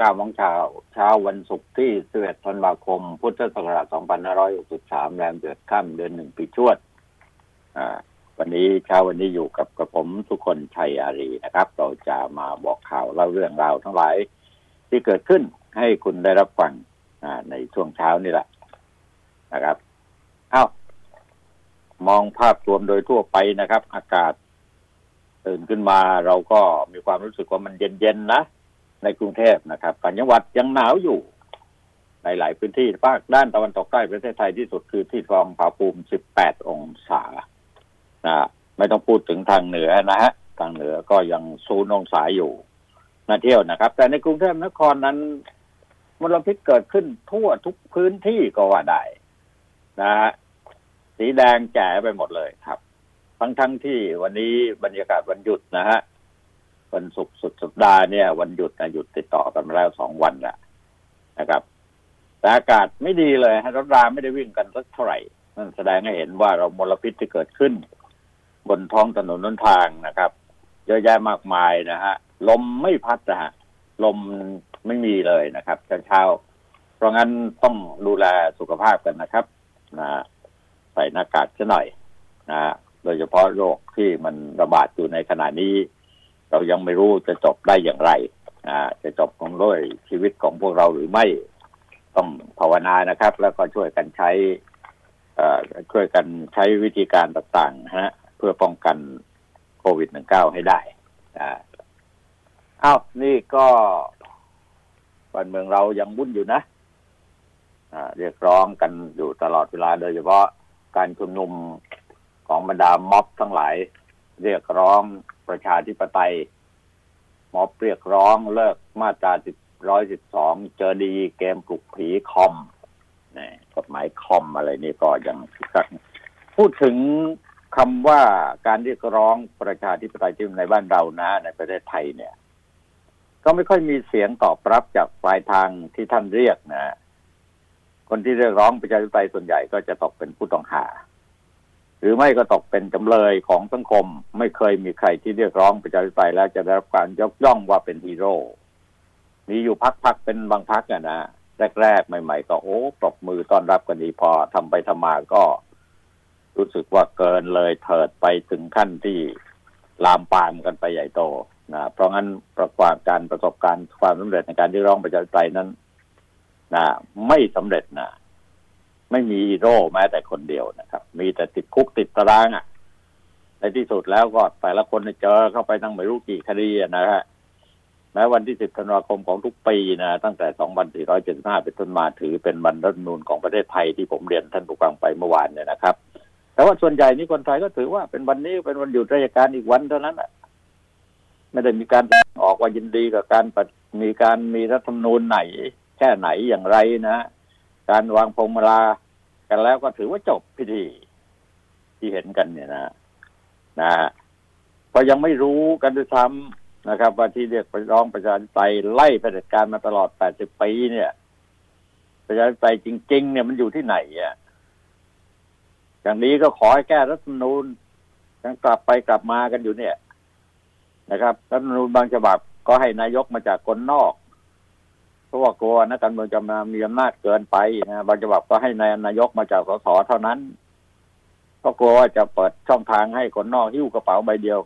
[0.00, 0.52] ข่าวมงเช้า
[0.92, 3.86] เช้าวันศุกร์ที่11ธันวาคม พุทธศักราช
[4.50, 6.76] 2563แรมเดือนค่ำเดือนหนึ่งปีชวด
[7.76, 7.96] อ่า
[8.38, 14.16] วันนี้เช้าวันนี้อยู่กับกระผมทุกคนชัยอารีนะครับ เราจะมาบอกข่าวเล่าเรื่องราวทั้งหลาย
[14.88, 15.42] ที่เกิดขึ้น
[15.76, 16.72] ให้คุณได้รับฟัง
[17.50, 18.46] ในช่วงเช้านี่แหละ
[19.52, 19.76] นะครับ
[20.50, 20.64] เอา้า
[22.08, 24.32] มองภาพรวมโดยทั่วไปนะครับ อากาศ
[25.46, 26.60] ตื่นขึ้นมาเราก็
[26.92, 28.42] มีความรู้สึกว่ามันเย็นๆนะ
[29.02, 31.18] ในกรุงเทพนะครับต่างจังหวัดยังหนาวอยู่
[32.24, 36.00] ในหลายพื้นที่ภาคด้านตะวันตกใต้ประเทศไทยที่สุดคือที่ฟองผาภูมิ
[36.34, 37.22] 18 องศา
[38.26, 38.46] นะ
[38.78, 42.52] ไม่ต้องพูดถึงทางเหนือนะฮะ ทางเหนือก็ยังศูนย์องศาอยู่
[43.28, 45.16] น่าเที่ยวนะครับ แต่ในกรุงเทพนครนั้น
[46.20, 49.02] มลพิษเกิดขึ้นทั่วทุกพื้นที่ก็ว่าได้
[50.02, 50.30] นะฮะ
[51.18, 52.78] สีแดงแจ๋ไปหมดเลยครับ
[53.38, 54.52] ทั้งทั้งที่วันนี้
[54.84, 55.98] บรรยากาศวันหยุดนะฮะ
[56.94, 60.56] วันศุกร์สุดสัปดาห์เนี่ย วันหยุดนะหยุดติดต่อกันมาแล้วสองวันแล้ว
[61.38, 61.62] นะครับ
[62.40, 65.18] แต่อากาศไม่ดีเลยฮะรถราไม่ได้วิ่งกันสักเท่าไหร่
[65.56, 67.72] นั่นแสดงให้เห็นว่าเรามลพิษที่เกิดขึ้น
[68.68, 70.30] บนท้องถนนนนทางนะครับ
[70.86, 72.14] เยอะแยะมากมายนะฮะ
[72.48, 73.50] ลมไม่พัดนะฮะ
[74.04, 74.18] ลม
[74.86, 76.22] ไม่มีเลยนะครับเช้า
[76.96, 77.30] เพราะงั้น
[77.62, 78.26] ต้องดูแล
[78.58, 79.44] สุขภาพกันนะครับ
[79.98, 80.08] นะ
[80.94, 81.86] ใส่หน้ากากซะหน่อย
[82.50, 82.60] นะ
[83.04, 85.74] โดยเฉพาะโรคที่มันระบาดอยู่ในขณะนี้
[86.50, 88.10] เรายังไม่รู้จะจบได้อย่างไร
[89.02, 91.24] จะจบของด้วยชีวิตของพวกเราหรือไม่
[92.16, 94.30] ต้องภาวนานะครับ แล้วก็ช่วยกันใช้
[95.92, 98.96] ช่วยกันใช้วิธีการต่างๆฮะ เพื่อป้องกัน
[99.80, 100.80] โควิด -19 ให้ได้
[102.84, 103.66] อ้าวนี่ก็
[105.32, 106.60] บ้านเมืองเรายังวุ่นอยู่นะ
[108.18, 110.46] เรียกร้องกันอยู่ตลอดเวลาโดยเฉพาะ
[110.96, 111.50] การชุมนุม
[112.48, 113.74] ของบรรดาม็อบทั้งหลาย
[114.42, 115.02] เรียกร้อง
[115.48, 116.34] ประชาธิปไตย
[117.54, 119.56] ม็อบเรียกร้องเลิกมาตราสิบ
[119.88, 122.54] ร้อยสิบสองเจอดีเกมปลุกผีคอม
[123.36, 125.38] นี่กฎหมายคอมอะไรนี่ก็ยัง
[125.74, 125.86] สัก
[126.56, 126.96] พูดถึง
[127.76, 128.22] คำว่า
[128.66, 132.34] การเรียกร้องประชาธิปไตยที่ในบ้านเรานะ ในประเทศไทยเนี่ย
[133.44, 136.94] ก็ไม่ค่อยมีเสียงตอบรับจากปลายทางที่ท่านเรียกนะ
[138.08, 140.84] คนที่เรียกร้องประชาธิปไตยส่วนใหญ่ก็จะตกเป็นผู้ต้องหา
[142.00, 144.06] หรือไม่ก็ตกเป็นจำเลยของสังคม
[144.38, 148.36] ไม่เคยมีใครที่เรียกร้องประชาธิปไตยแล้วจะได้รับการยกย่องว่าเป็นฮีโร่
[149.48, 151.20] มีอยู่พักๆเป็นบางพักอะนะ
[151.80, 155.42] แรกๆใหม่ ๆ ก็โอ้ตบมือต้อนรับกันดีพอทำไปทำมาก็
[156.56, 159.18] รู้สึกว่าเกินเลยเถิดไปถึงขั้นที่
[160.04, 161.22] ลามปามกันไปใหญ่โต
[161.74, 162.26] นะเพราะงั้น
[162.58, 165.68] ประกอบการประสบการณ์ความสำเร็จในการที่ร้องประชาธิปไตยนั้น
[166.74, 166.84] นะ
[167.28, 168.10] ไม่สำเร็จนะ
[169.12, 172.64] ไม่มีโร่แม้แต่คนเดียวนะครับ มีแต่ติดคุกติดตารางอะ
[173.60, 177.22] ในที่สุดแล้วก็แต่ละคนเจอเข้าไปตั้งไม่รู้กี่คดีนะฮะ
[178.12, 185.94] แม้วันที่สิบธันวาคมของทุกปีนะ ตั้งแต่สองพันสี่ร้อยเจ็ดสิบห้าเป็นต้นมาถือเป็นวันรัฐนูนของประเทศไทยที่ผมเรียนท่านผู้ฟังไปเมื่อวานเนี่ยนะครับ
[186.54, 190.30] แต่ว่าส่วนใหญ่นี่คนไทยก็ถือว่าเป็นวันนี้เป็นวันหยุดราชการอีกวันเท่านั้นอะ
[191.52, 192.04] ไม่ได้มีการ
[192.44, 193.44] ออกว่ายินดีกับการ
[194.02, 195.38] มีการมีรัฐธรรมนูญไหน
[195.98, 196.76] แค่ไหนอย่างไร
[197.08, 197.18] นะ
[197.90, 198.82] การวางพวงมาลา
[199.48, 200.84] กันแล้วก็ถือว่าจบพิธี
[201.98, 202.92] ที่เห็นกันเนี่ยนะ
[203.80, 203.90] นะ
[204.92, 211.10] พอยังไม่รู้กันด้วยซ้ำนะครับ ว่าที่เรียกร้องประชาธิปไตยไล่ปฏิการมาตลอด 80 ปีเนี่ย
[212.26, 214.34] ประชาธิปไตยจริง ๆ เนี่ยมันอยู่ที่ไหนอะ
[216.02, 217.64] อย่างนี้ก็ขอให้แก้รัฐธรรมนูญ
[218.44, 219.94] ยังกลับไปกลับมากันอยู่เนี่ย
[221.10, 222.38] นะครับรัฐธรรมนูญบางฉบับ
[222.68, 224.12] ก็ให้นายกมาจากคนนอก
[225.28, 227.56] เพราะว่ากลัวนะกการเมืองจะมามีอำนาจเกินไป
[227.88, 230.38] นะบางฉบับก็ให้นายนายกมาจากสสเท่านั้น
[231.60, 234.58] เพราะกลัวว่าจะเปิดช่องทางให้คนนอกหิ้วกระเป๋าใบเดียว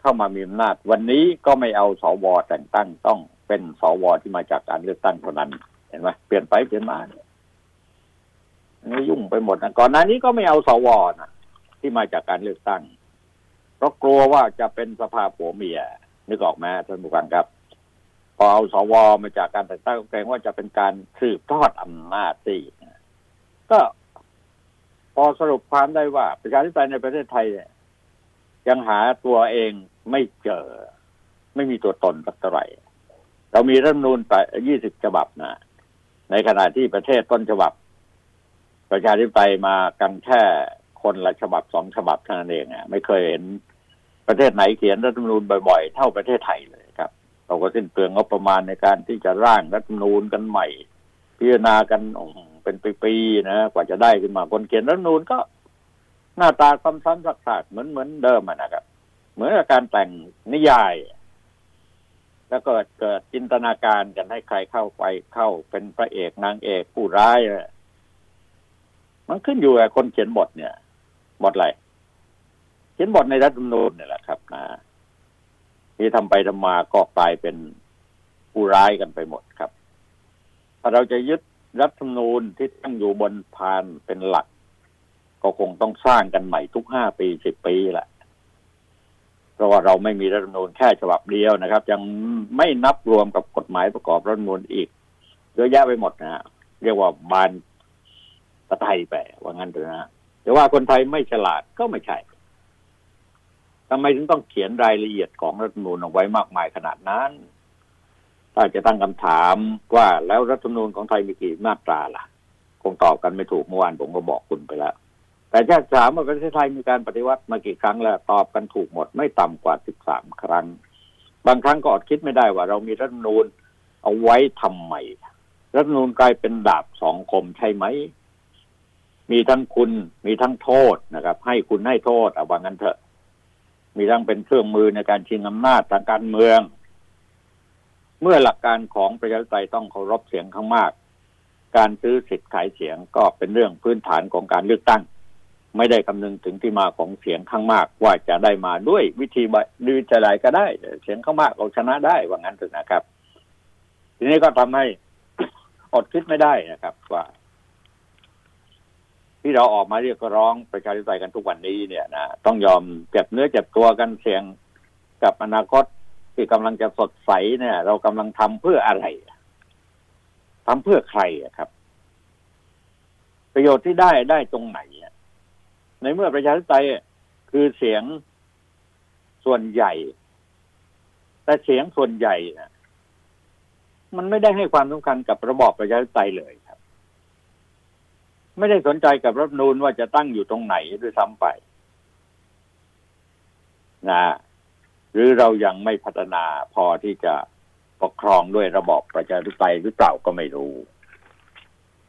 [0.00, 3.18] เข้ามามีอำนาจ วันนี้ก็ไม่เอาสวแต่งตั้งต้อง
[3.48, 5.50] เป็นสวที่มาจากการเลือกตั้งเท่านั้น
[5.88, 7.20] เห็นไหมเปลี่ยนไปเปลี่ยนมานี่
[9.08, 10.88] ยุ่งไปหมดนะก่อนหน้านี้ก็ไม่เอาสว
[11.20, 11.30] นะ
[11.80, 12.82] ที่มาจากการเลือกตั้ง
[13.76, 15.80] เพราะกลัวว่าจะเป็นสภาผัวเมีย
[16.28, 17.46] นึกออกไหมท่านผู้ฟังครับ
[18.50, 22.56] เอาสวมาจากการแต่งตั้งเกรงว่าจะเป็นการสืบทอดอำนาจสิ
[23.70, 23.80] ก็
[25.14, 27.70] พอสรุปความได้ว่า ประชาธิปไตยในประเทศไทยเนี่ย
[28.68, 29.72] ยังหาตัวเอง
[30.10, 30.66] ไม่เจอ
[31.54, 32.64] ไม่มีตัวตนสักเท่าไหร่
[33.52, 35.60] เรามีรัฐมนูลแต่ยี่สิบฉบับนะ
[36.30, 37.72] ในขณะที่ประเทศต้นฉบับ
[38.90, 40.42] ประชาธิปไตยมากันแค่
[41.02, 43.42] คนละฉบับสองฉบับเท่านั้นเองอะไม่เคยเห็น
[44.28, 46.81] ประเทศไหนเขียนรัฐมนูลบ่อยๆ เท่าประเทศไทยเลย
[47.52, 50.66] เราก็สิ้นเปลืองงบประมาณในการที่จะร่างรัฐมนูญกันใหม่
[51.38, 52.00] พิจารณากัน
[52.64, 55.38] เป็นปีๆนะกว่าจะได้ขึ้นมาคนเขียนรัฐมนูญก็
[56.36, 58.84] หน้าตาซ้ำๆซักๆเหมือนเหมือนเดิมนะครับ
[59.34, 60.10] เหมือนกับการแต่ง
[60.52, 60.94] นิยาย
[62.50, 65.02] แล้วก็เกิดจินตนาการกันให้ใครเข้าไป
[65.34, 67.38] เข้าเป็นพระเอกนางเอกผู้ร้าย
[69.28, 70.74] มันขึ้นอยู่กับคนเขียนบทเนี่ย
[71.44, 71.66] บทอะไร
[72.94, 74.62] เขียนบทในรัฐธรรมนูญเนี่ยแหละครับนะ
[76.02, 77.56] ที่ทำไปทำมาก็กลายเป็น
[78.52, 79.70] ผู้ร้ายกันไปหมดครับ
[80.80, 81.40] ถ้าเราจะยึด
[81.80, 84.46] รัฐธรรมนูญที่ตั้งอยู่บนพานเป็นหลัก
[85.42, 88.08] ก็คงต้องสร้างกันใหม่ทุกห้าปีสิบปีแหละ
[89.54, 92.00] เพราะว่าเราไม่มีรัฐธรรมนูญแค่ฉบับเดียวนะครับ ยัง
[92.56, 94.88] ไม่นับรวมกับกฎหมายประกอบรัฐธรรมนูญอีก
[95.54, 96.42] เยอะแยะไปหมดนะฮะ
[96.82, 97.50] เรียกว่าบาน
[98.68, 100.08] ตะไทยไปว่างั้นเถอะนะ
[100.42, 102.18] แต่ว่าคนไทยไม่ฉลาดก็ไม่ใช่
[103.94, 107.30] ทำไมถึงต้องเขียนรายละเอียดของรัฐธรรมนูญเอาไว้มากมายขนาดนั้น
[108.54, 109.56] ถ้าจะตั้งคำถาม
[109.94, 112.24] ว่าแล้วรัฐธรรมนูญของไทยมีกี่มาตราล่ะ
[112.82, 114.94] คงตอบกันไม่ถูกเมื่อวานผมก็บอกคุณไปแล้ว
[115.50, 120.66] แต่ถ้าถามว่าประเทศไทยมีการปฏิวัติมากี่ครั้งแล้วตอบกันถูกหมดไม่ต่ำกว่าสิบสามครั้ง
[121.46, 123.44] บางครั้งก็อดคิดไม่ได้ว่า เรามีรัฐธรรมนูญ
[124.02, 124.94] เอาไว้ทำไม
[125.74, 127.84] รัฐธรรมนูญกลายเป็นดาบสองคมใช่ไหม
[129.30, 129.90] มีทั้งคุณ
[130.26, 132.98] มีทั้งโทษนะครับ ให้คุณให้โทษเอาว่างั้นเถอะ
[133.96, 136.60] มีทั้งเป็นเครื่องมือในการชิงอำนาจทางการเมือง
[138.22, 140.90] เมื่อหลักการของประชาธิปไตยต้องเคารพเสียงข้างมาก
[141.76, 145.02] การซื้อสิทธิ์ขายเสียงก็เป็นเรื่องพื้นฐานของการเลือกตั้ง
[145.76, 149.42] ไม่ได้คำนึงถึงที่มาของเสียงข้างมาก ว่าจะได้มาด้วยวิธี
[149.86, 150.66] วิธีใดก็ได้
[151.02, 153.02] เสียงข้างมากเราชนะได้ว่างั้นเถอะนะครับ
[154.16, 154.84] ทีนี้ก็ทำให้
[155.94, 157.24] อดคิดไม่ได้นะครับ ว่า
[159.42, 164.42] ที่เราออกมาเรียกร้องประชาธิปไตยกันทุกวันนี้เนี่ยนะต้องยอมเจ็บเนื้อเจ็บตัวกันเสี่ยง
[165.22, 165.84] กับอนาคต
[166.34, 167.30] ที่กำลังจะสดใส
[167.60, 169.04] เนี่ย เรากำลังทำเพื่ออะไร
[170.66, 171.22] ทำเพื่อใคร
[171.58, 171.68] ครับ
[173.54, 174.80] ประโยชน์ที่ได้ได้ตรงไหน
[176.02, 176.84] ในเมื่อประชาธิปไตย
[177.50, 178.02] คือเสียง
[179.44, 179.92] ส่วนใหญ่
[181.44, 182.36] แต่เสียงส่วนใหญ่
[184.16, 186.54] มันไม่ได้ให้ความสำคัญกับระบอบประชาธิปไตยเลย
[188.58, 191.46] ไม่ได้สนใจกับรัฐนูนว่าจะตั้งอยู่ตรงไหนด้วยซ้ำไป
[194.10, 194.24] นะ
[195.12, 196.44] หรือเรายังไม่พัฒนา
[196.74, 197.34] พอที่จะ
[198.02, 200.74] ปกครองด้วยระบอบประชาธิปไตยหรือเปล่าก็ไม่รู้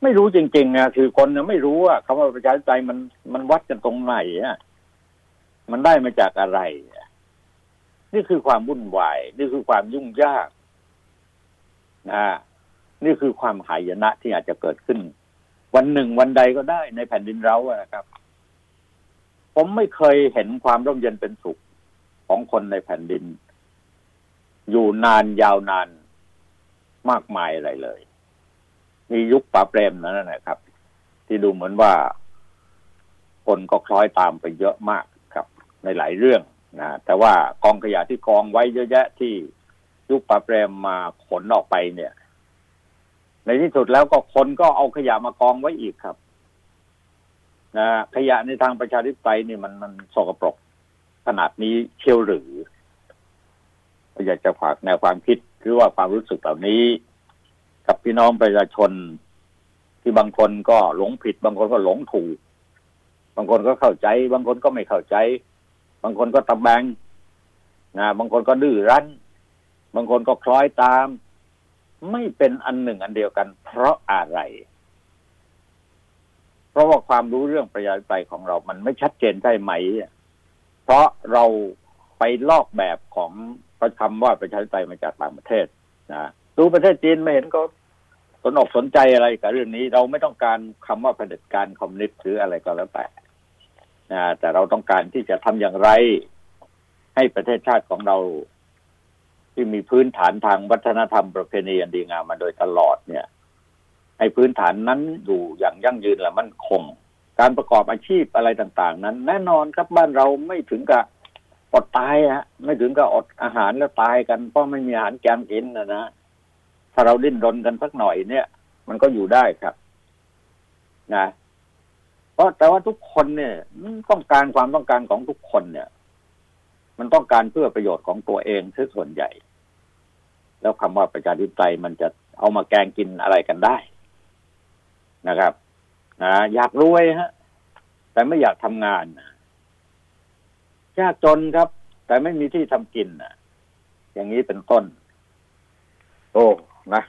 [0.04, 2.98] ไม่รู้จริงๆนะคือคนเนี่ยไม่รู้ว่าคำว่าประชาธิปไตยมัน
[3.34, 4.58] มันวัดกันตรงไหนอะ
[5.72, 6.60] มันได้มาจากอะไร
[8.14, 10.48] นี่คือความวุ่นวาย นี่คือความยุ่งยาก
[12.12, 12.26] นะ
[13.06, 15.00] นี่คือความหายนะที่อาจจะเกิดขึ้น
[15.76, 18.06] วันหนึ่งวันใดก็ได้ในแผ่นดินเราอะครับ
[19.56, 21.60] ผมไม่เคยเห็นความร่มเย็นเป็นสุข
[22.28, 23.24] ของคนในแผ่นดิน
[24.72, 25.88] อยู่นานยาวนาน
[27.10, 28.00] มากมายอะไรเลย
[29.12, 30.58] มียุคป่าเปรมนั้นนะครับ
[31.28, 31.94] ที่ดูเหมือนว่า
[33.46, 35.48] คนก็คล้อยตามไปเยอะมากครับ
[35.84, 36.42] ในหลายเรื่อง
[36.80, 37.34] นะแต่ว่า
[37.64, 39.34] กองขยะที่กองไว้เยอะแยะที่
[40.10, 40.98] ยุคป่าเปรมมา
[41.28, 42.14] ขนออกไปเนี่ย
[43.46, 46.18] ในที่สุดแล้วก็คนก็เอาขยะมากองไว้อีกครับ
[47.78, 50.56] นะขยะในทางประชาธิปไตยนี่มันมันสกปรก
[51.28, 52.50] ขนาดนี้เชียวหรือ
[54.26, 56.84] อยากจะฝากแนวความคิดหรือว่าความรู้สึกเหล่านี้
[57.88, 58.92] กับพี่น้องประชาชน
[60.02, 62.36] ที่บางคนก็หลงผิด บางคนก็หลงถูก
[63.36, 65.16] บางคนก็เข้าใจ บางคนก็ไม่เข้าใจ
[66.04, 66.84] บางคนก็ตะแบง
[68.00, 69.06] นะบางคนก็ดื้อรั้น
[69.96, 71.08] บางคนก็คล้อยตาม
[72.12, 74.40] ไม่เป็นอันหนึ่งอันเดียวกัน เพราะอะไร
[76.72, 79.72] เพราะว่าความรู้เรื่องประชาธิปไตยของเรามันไม่ชัดเจนใช่ไหม
[80.84, 81.46] เพราะเรา
[82.20, 83.32] ไปลอกแบบของ
[83.80, 85.66] ประคำว่าประชาธิปไตยมาจากต่างประเทศ
[86.12, 87.62] นะดูประเทศจีนไม่เห็นก็
[88.44, 93.06] สนอกสนใจอะไรกับเรื่องนี้ เราไม่ต้องการคำว่าเผด็จการคอมมิวนิสต์หรืออะไรก็แล้วแต่
[94.12, 95.90] นะแต่เราต้องการที่จะทำอย่างไร
[97.16, 98.18] ให้ประเทศชาติของเรา
[99.54, 103.26] ที่มีพื้นฐานทางวัฒนธรรมประเพณีอันดีงามมาโดยตลอดเนี่ย
[104.20, 106.82] ให้พื้นฐานนั้นอยู่อย่างยั่งยืนและมั่นคง
[107.40, 111.04] การประกอบอาชีพอะไรต่างๆ นั้น แน่นอนครับบ้านเราไม่ถึงกับ
[111.74, 116.04] อดตายฮะไม่ถึงกับอดอาหารแล้วตายกันเพราะไม่มีอาหารแกงกินนะนะ
[116.94, 118.46] ถ้าเราดิ้นรนกันสักหน่อยเนี่ย
[118.88, 119.76] มันก็อยู่ได้ครับ
[121.16, 121.26] นะ
[122.34, 123.54] เพราะแต่ว่าทุกคนเนี่ย
[124.10, 125.88] ต้องการความต้องการของทุกคนเนี่ย
[127.00, 129.30] มันต้องการเพื่อประโยชน์ของตัวเองซะส่วนใหญ่
[130.62, 132.08] แล้วคำว่าประชาธิปไตยมันจะ
[132.40, 133.78] เอามาแกงกินอะไรกันได้
[135.28, 135.54] นะครับ
[136.24, 137.30] นะอยากรวยฮะ
[138.14, 139.06] แต่ไม่อยากทำงาน
[141.00, 141.70] ยากจนครับ
[142.08, 143.34] แต่ไม่มีที่ทำกินนะ
[144.14, 144.84] อย่างนี้เป็นต้น
[146.34, 146.48] โอ้
[146.94, 147.04] นะ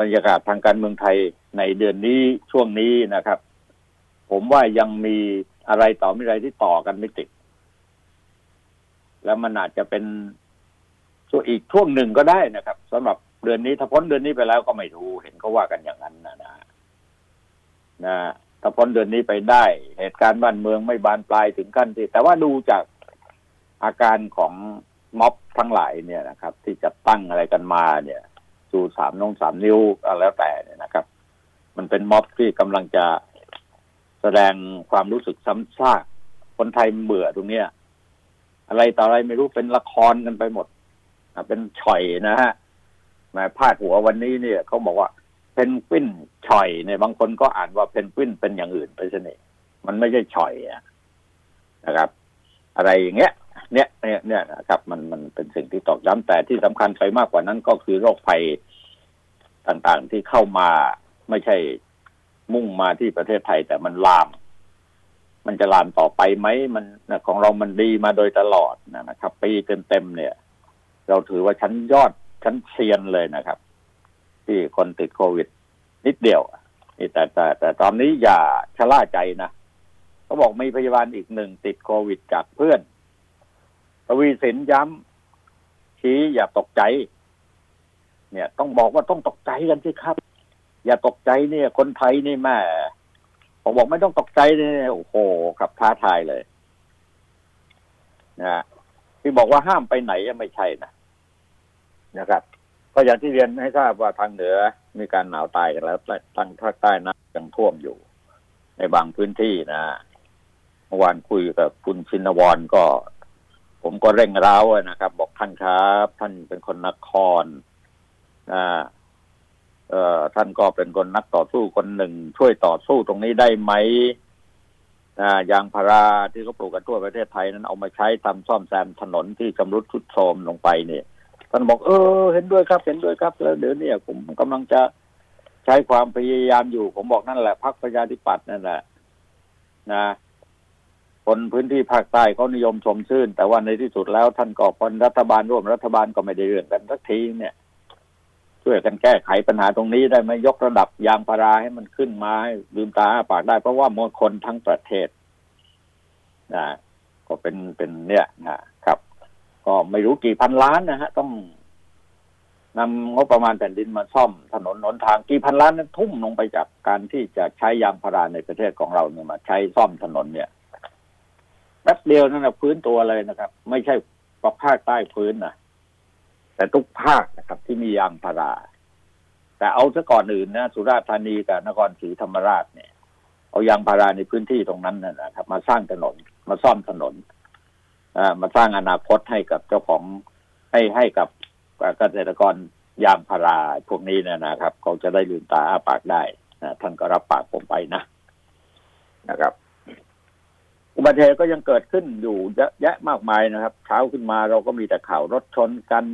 [0.00, 1.16] บรรยากาศทางการเมืองไทย
[1.58, 2.20] ในเดือนนี้
[2.50, 3.38] ช่วงนี้นะครับ
[4.30, 5.16] ผมว่ายังมี
[5.68, 7.28] อะไรต่อไม่ไรที่ต่อกันไม่ติด
[9.24, 10.04] แล้วมันอาจจะเป็น
[11.30, 16.52] ส่วนอีกช่วงหนึ่งก็ได้นะครับสำหรับเดือนนี้ถ้าพ้นเดือนนี้ไปแล้วก็ไม่รู้เห็นเขาว่ากันอย่างนั้นนะนะ
[18.04, 18.16] นะ
[18.60, 19.64] ถ้าพ้นเดือนนี้ไปได้
[19.98, 22.84] เหตุการณ์บ้านเมืองไม่บานปลายถึงขั้นที่ แต่ว่าดูจาก
[23.84, 24.52] อาการของ
[25.20, 28.22] ม็อบทั้งหลายเนี่ยนะครับ ที่จะตั้งอะไรกันมาเนี่ย
[28.70, 31.04] สูสามน้องสามนิ้วอะไรแล้วแต่เนี่ยนะครับ
[31.76, 33.04] มันเป็นม็อบที่กำลังจะ
[34.22, 34.54] แสดง
[34.90, 36.02] ความรู้สึกซ้ำซาก
[36.58, 37.66] คนไทยเบื่อตรงเนี้ย
[38.68, 40.66] อะไรต่ออะไรไม่รู้เป็นละครกันไปหมด
[41.48, 42.52] เป็นฉ่อยนะฮะ
[43.36, 45.08] มาพาดหัววันนี้เนี่ยเขาบอกว่า
[45.52, 46.06] เพนกวิน
[46.46, 49.38] ฉ่อยเนี่ยบางคนก็อ่านว่าเพนกวินเป็นอย่างอื่นไปซะนี่
[49.86, 50.54] มันไม่ใช่ฉ่อย
[51.86, 52.08] นะครับ
[52.76, 53.32] อะไรอย่างเงี้ย
[53.72, 58.42] เนี่ยเนี่ยเนี่ยนะครับ มันมันเป็นสิ่งที่ตอกย้ำแต่ที่สำคัญไปมากกว่านั้นก็คือโรคภัย
[59.68, 60.68] ต่างๆที่เข้ามา
[61.30, 61.56] ไม่ใช่
[62.52, 64.28] มุ่งมาที่ประเทศไทย แต่มันลาม
[65.46, 66.84] มันจะลามต่อไปไหมมัน
[67.26, 70.34] ของเรามันดีมาโดยตลอดนะครับ ปีเต็มๆเนี่ย
[71.08, 72.12] เราถือว่าชั้นยอด
[72.44, 73.58] ชั้นเซียนเลยนะครับ
[74.46, 75.48] ที่คนติดโควิด
[76.06, 76.42] นิดเดียว
[76.98, 78.38] นี่แต่แต่แต่ตอนนี้อย่า
[78.76, 79.50] ชะล่าใจนะ
[80.24, 82.80] เขาบอกมีพยาบาลอีกหนึ่งติดโควิดจากเพื่อน
[84.06, 86.82] ทวีสินย้ำชี้อย่าตกใจ
[88.32, 90.16] เนี่ย ต้องบอกว่าต้องตกใจกันสิครับ
[90.86, 92.58] อย่าตกใจเนี่ย คนไทยนี่แม่
[93.64, 95.14] ผมบอกไม่ต้องตกใจเนี่ยโอ้โห
[95.60, 96.42] กับท้าทายเลย
[98.40, 98.62] นะ
[99.20, 100.90] ที่บอกว่าห้ามไปไหนยังไม่ใช่นะ
[102.18, 102.42] นะครับ
[102.94, 104.56] ก็อย่างที่เรียนให้ทราบว่าทางเหนือ
[104.98, 105.98] มีการหนาวตายกันแล้ว
[106.36, 107.96] ทางภาคใต้น้ำยังท่วมอยู่
[108.78, 109.82] ในบางพื้นที่นะ
[110.86, 112.84] เมื่อวานคุยกับคุณชินวรก็
[113.82, 117.10] ผมก็เร่งร้าวนะครับ บอกท่านครับ ท่านเป็นคนนค
[117.42, 117.44] ร
[118.52, 118.64] นะ
[119.90, 123.72] เอ่อท่านก็เป็นคนนักต่อสู้คนหนึ่ง ช่วยต่อสู้ตรงนี้ได้ไหม
[125.50, 131.04] ยางพาราที่เขาปลูกกันทั่วประเทศไทยนั้นเอามาใช้ทำซ่อมแซมถนนที่ชำรุดทรุดโทรมลงไปเนี่ย
[131.50, 134.80] ท่านบอกเออ เห็นด้วยครับ เห็นด้วยครับ แล้วเดี๋ยวนี้ผมกำลังจะ
[135.64, 138.80] ใช้ความพยายามอยู่ ผมบอกนั่นแหละพรรคประชาธิปัตย์นั่นแหละ
[139.92, 140.04] นะ
[141.26, 147.54] คนพื้นที่ภาคใต้เขานิยมชมชื่น แต่ว่าในที่สุดแล้วท่านก็คนรัฐบาลร่วมรัฐบาลก็ไม่ได้เรื่องกันสักทีเนี่ย
[148.64, 155.08] ช่วยกันแก้ไขปัญหาตรงนี้ได้ไหมยกระดับยางพาราให้มันขึ้นมาให้ลืมตาปากได้ เพราะว่ามวลคนทั้งประเทศ
[156.54, 156.66] นะ
[157.28, 158.98] ก็เป็นเป็นเนี่ยนะครับ
[159.66, 161.30] ก็ไม่รู้กี่พันล้านนะฮะ ต้อง
[162.78, 170.48] นำงบประมาณแผ่นดินมาซ่อมถนนหนทางกี่พันล้านนั้นทุ่มลงไปจากการที่จะใช้ยางพาราในประเทศของเราเนี่ยมาใช้ซ่อมถนนเนี่ย
[171.82, 173.94] แป๊บเดียวนั่นนะพื้นตัวเลยนะครับ ไม่ใช่
[174.42, 175.54] ประภาคใต้พื้นนะ
[176.56, 178.52] แต่ทุกภาคนะครับ ที่มียางพารา
[179.58, 182.90] แต่เอาซะก่อนอื่นนะสุราษฎร์ธานีกับนครศรีธรรมราชเนี่ย
[183.50, 186.14] เอายางพาราในพื้นที่ตรงนั้นนะครับ มาสร้างถนน
[186.48, 187.14] มาซ่อมถนน
[188.40, 190.02] มาสร้างอนาคตให้กับเจ้าของ
[190.72, 191.28] ให้ให้กับ
[191.98, 192.54] เกษตรกร
[193.04, 193.58] ยางพารา
[193.88, 196.22] พวกนี้เนี่ยนะครับเขาจะได้ลืมตาอ้าปากได้
[196.62, 198.02] นะท่านก็รับปากผมไปนะ
[199.30, 199.52] นะครับ
[200.96, 206.04] อุบัติเหตุก็ยังเกิดขึ้นอยู่เยอะแยะมากมายนะครับ เช้าขึ้นมาเราก็มีแต่ข่าวรถชนกัน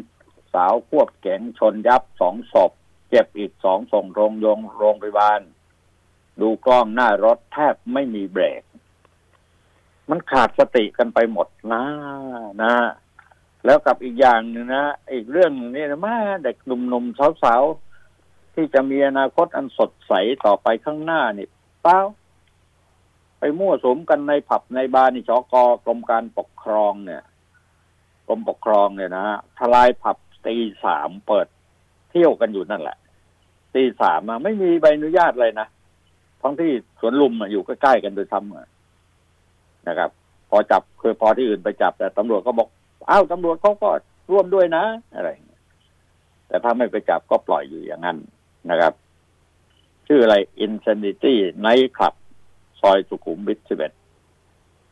[0.55, 2.71] สาวควบแก๋งชนยับสองศพ
[3.09, 5.41] เจ็บอีกสองส่งโรงยงโรงพยาบาล
[6.41, 8.63] ดูกล้องหน้ารถแทบไม่มีเบรก
[10.11, 11.83] มันขาดสติกันไปหมดนะ
[12.63, 12.75] นะ
[13.65, 20.13] แล้วกับอีกอย่างหนึ่งนะ อีกเรื่องนี้นะมาเด็กหนุ่มๆสาวๆ ที่จะมีอนาคตอันสดใส
[20.45, 21.49] ต่อไปข้างหน้านี่
[21.83, 21.99] เปล่า
[23.39, 25.55] ไปมั่วสุมกันในผับในบาร์นี่ชอก
[25.85, 27.23] กรมการปกครองเนี่ย
[28.29, 29.27] กรมปกครองเนี่ยนะ
[29.59, 30.17] ทลายผับ
[30.47, 31.47] ตีสามเปิด
[32.11, 32.97] เที่ยวกันอยู่นั่นแหละ
[33.75, 35.67] ตีสามมาไม่มีใบอนุญาตเลยนะ
[36.43, 36.71] ทั้งที่
[37.01, 40.11] สวนลุมอยู่ใกล้ๆกันโดยซ้ำนะครับ
[40.51, 42.69] พอจับคือพอที่อื่นไปจับ แต่ตำรวจก็บอก
[43.11, 43.91] อ้าวตำรวจเขาก็
[44.31, 45.29] ร่วมด้วยนะอะไร
[46.49, 48.17] แต่ถ้าไม่ไปจับก็ปล่อยอยู่อย่างนั้น
[48.71, 48.93] นะครับ
[50.07, 52.15] ชื่ออะไร Insanity Night Club
[52.81, 53.93] ซอยสุขุมวิทสิบเอ็ด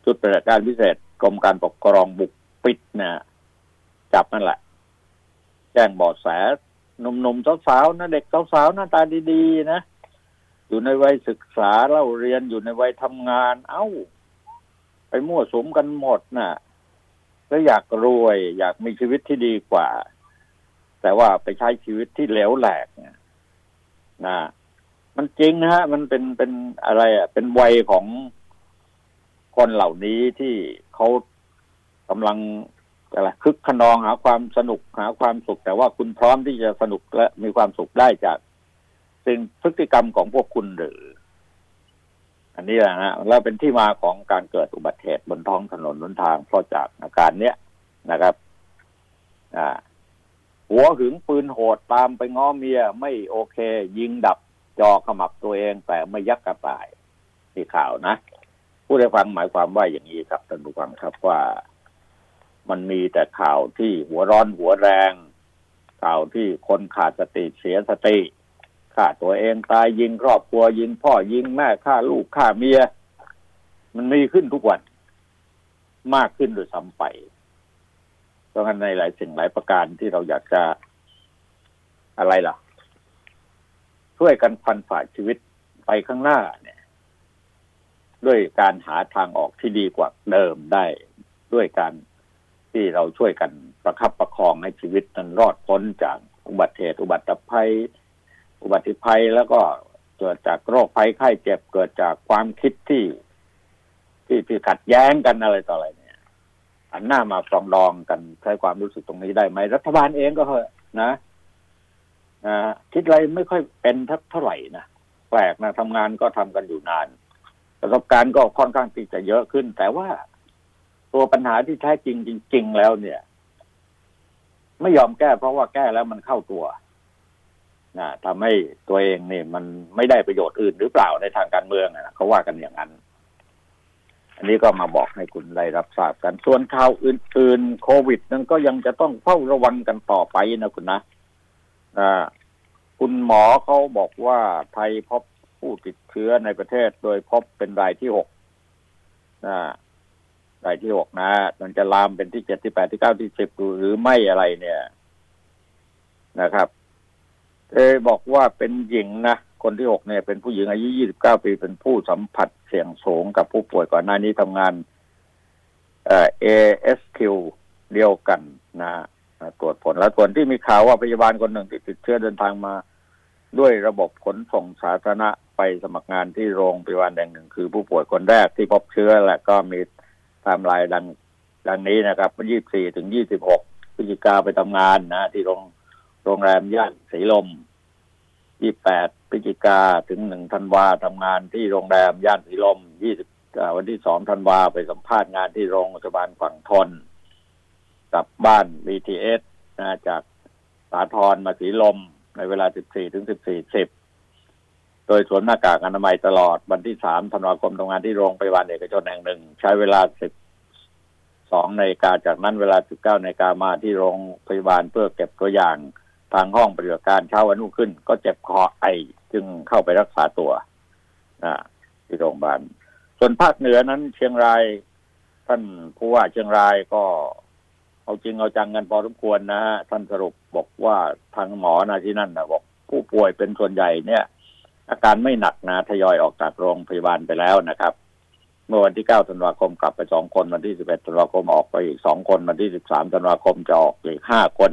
[0.04, 2.32] ชุดปฏิบัติการพิเศษกรมการปกครองบุก
[2.64, 3.10] ปิดนะ
[4.14, 4.58] จับนั่นแหละ
[5.72, 6.28] แจ้งบอดแส
[7.00, 9.00] หนุ่มๆสาวๆนะเด็กสาวๆหน้าตา
[9.32, 9.80] ดีๆนะ
[10.68, 13.86] อยู่ในวัยศึกษาเล่าเรียนอยู่ในวัยทำงาน เอ้า
[15.08, 16.50] ไปมั่วสมกันหมดนะ่ะ
[17.48, 19.88] แล้วอยากรวย อยากมีชีวิตที่ดีกว่า
[21.02, 22.86] แต่ว่าไปใช้ชีวิตที่เหลวแหลก
[24.26, 24.38] นะ
[25.16, 26.50] มันจริงนะฮะ มันเป็นเป็น
[26.86, 28.04] อะไรอะ เป็นวัยของ
[29.56, 30.54] คนเหล่านี้ที่
[30.94, 31.06] เขา
[32.10, 32.38] กำลัง
[33.14, 38.38] อะไรคึกขนองหาความสนุกหาความสุข แต่ว่าคุณพร้อมที่จะสนุกและมีความสุขได้จาก
[39.26, 41.00] สิ่งพฤติกรรมของพวกคุณหรือ
[42.56, 47.54] อันนี้แหละนะแล้วเป็นที่มาของการเกิดอุบัติเหตุบนท้องถนนบนทางเพราะจากอาการเนี้ย
[48.10, 48.34] นะครับ
[49.56, 49.76] อ่า
[50.70, 53.56] หัวหึงปืนโหดตามไปง้อเมียไม่โอเค
[53.98, 54.38] ยิงดับ
[54.80, 56.86] จอขมับตัวเองแต่ไม่ยักกระต่าย
[57.52, 58.14] ที่ข่าวนะ
[58.86, 61.38] ผู้ได้ฟังหมายความว่าอย่างนี้ครับท่านผู้ฟังครับว่า
[62.70, 65.12] มันมีแต่ข่าวที่หัวร้อนหัวแรง
[66.02, 68.18] ข่าวที่คนขาดสติเสียสติ
[68.94, 72.80] ฆ่าตัวเองตายยิงครอบครัวยิงพ่อยิงแม่ฆ่าลูกฆ่าเมีย
[73.96, 74.80] มันมีขึ้นทุกวัน
[76.14, 77.04] มากขึ้นโดยซ้ำไป
[78.48, 80.62] เพราะงั้นในหลายสิ่งหลายประการที่เราอยากจะ
[82.18, 82.54] อะไรล่ะ
[84.18, 85.36] ช่วยกันฟันฝ่าชีวิต
[85.86, 86.80] ไปข้างหน้าเนี่ย
[88.26, 90.84] ด้วยการหาทางออกที่ดีกว่าเดิมได้
[91.54, 91.92] ด้วยการ
[92.78, 93.50] ที่เราช่วยกัน
[93.84, 96.18] ประคับประคองให้ชีวิตนั้นรอดพ้นจาก
[96.48, 97.70] อุบัติเหตุอุบัติภัย
[98.62, 99.60] อุบัติภัยแล้วก็
[100.18, 103.04] เกิดจากโรคภัยไข้เจ็บเกิดจากความคิดที่
[104.26, 106.18] ที่ที่ขัดแย้งกันอะไรต่ออะไรเนี่ย
[106.92, 110.70] อันหน้ามาปรองดองกันใช้ความรู้สึกตรงนี้ได้ไหมรัฐบาลเองก็เหอะ
[111.00, 111.10] นะ
[112.46, 112.56] นะ
[112.92, 113.96] คิดอะไรไม่ค่อยเป็น
[114.30, 114.84] เท่าไหร่นะ
[115.30, 117.08] แปลกนะทำงานก็ทำกันอยู่นาน
[117.80, 120.08] ประสบการณ์ก็ค่อนข้างที่จะเยอะขึ้น แต่ว่า
[121.14, 123.20] ตัวปัญหาที่แท้จริงจริง ๆ แล้วเนี่ย
[124.80, 126.64] ไม่ยอมแก้ เพราะว่าแก้แล้วมันเข้าตัว
[127.98, 128.52] นะทำให้
[128.88, 129.64] ตัวเองเนี่ยมัน
[129.96, 132.90] ไม่ได้ประโยชน์อื่นหรือเปล่าในทางการเมืองนะเขาว่ากันอย่างนั้น
[134.36, 140.98] อันนี้ก็มาบอกให้คุณได้รับทราบกัน ส่วนข่าวอื่น ๆ โควิด นั้นก็ยังจะต้องเฝ้าระวังกันต่อไปนะคุณนะ
[141.98, 142.24] อ่า
[142.98, 144.38] คุณหมอเขาบอกว่า
[144.74, 145.22] ไทยพบ
[145.58, 148.26] ผู้ติดเชื้อในประเทศโดยพบเป็นรายที่หก
[149.46, 149.58] นะ
[150.64, 154.80] รายที่หกนะ มันจะลามเป็นที่เจ็ดที่แปดที่เก้าที่สิบหรือไม่อะไรเนี่ย
[156.40, 156.68] นะครับ
[157.72, 164.72] เอบอกว่าเป็นหญิงนะ คนที่หกเนี่ยเป็นผู้หญิงอายุยี่สิบเก้าปีเป็นผู้สัมผัสเสี่ยงสูงกับผู้ป่วยก่อนหน้านี้ทำงาน
[166.06, 167.20] เอ่อ ASQ
[167.94, 168.40] เดียวกัน
[168.82, 168.92] นะ
[169.60, 172.74] ตรวจผลแล้วส่วนที่มีข่าวว่าพยาบาลคนหนึ่งติดติดเชื้อเดินทางมา
[173.58, 179.80] ด้วยระบบขนส่งสาธารณะไปสมัครงานที่โรงพยาบาลแห่งหนึ่ง คือผู้ป่วยคนแรกที่พบเชื้อและก็มี
[180.48, 181.04] ไทม์ไลน์ดัง
[181.68, 183.62] ดังนี้นะครับยี่สี่ถึงยี่สิบหก
[183.94, 185.60] พฤศจิกาไปทำงานนะ ที่โรง
[186.24, 187.46] โรงแรมย่านสีลม
[188.62, 193.28] ยี่แปดพฤศจิกาถึงหนึ่งธันวาทำงานที่โรงแรมย่านสีลมยี่สิบ
[193.76, 196.88] วันที่สองธันวาไปสัมภาษณ์งานที่โรงพยาบาลฝั่งทน
[198.12, 199.40] กลับบ้าน BTS
[199.78, 200.22] นะจาก
[200.90, 201.96] สาทรมาสีลม
[202.36, 203.97] ในเวลา 14ถึง14 10
[205.08, 210.00] โดยสวมหน้ากากอนามัยตลอดวันที่3ธันวาคมทำงานที่โรงพยาบาลเอกชนแห่งหนึ่ง ใช้เวลา
[211.04, 214.16] 12นาฬิกาจากนั้นเวลา19นาฬิกามาที่โรง
[214.48, 215.76] พยาบาลเพื่อเก็บตัวอย่าง
[216.34, 218.86] ทางห้องปฏิบัติการเช้าวันรุ่งขึ้น ก็เจ็บคอไอ
[219.32, 220.50] จึงเข้าไปรักษาตัว
[221.44, 221.54] นะ
[222.06, 222.60] ที่โรงพยาบาล
[223.18, 224.62] ส่วนภาคเหนือนั้น เชียงราย
[225.46, 225.62] ท่าน
[225.96, 227.02] ผู้ว่าเชียงรายก็
[228.04, 230.96] เอาจริงเอาจังกันพอสมควรนะฮะท่านสรุปบอกว่า
[231.36, 234.24] ทางหมอนะที่นั่นนะบอก ผู้ป่วยเป็นส่วนใหญ่เนี่ย
[234.90, 237.92] อาการไม่หนักนะทยอยออกจากโรงพยาบาลไปแล้วนะครับ
[238.68, 244.72] เมื่อวันที่ 9 ธันวาคมกลับไปสองคน วันที่ 11 ธันวาคมออกไปอีกสองคน วันที่ 13 ธันวาคมจะออกอีกห้าคน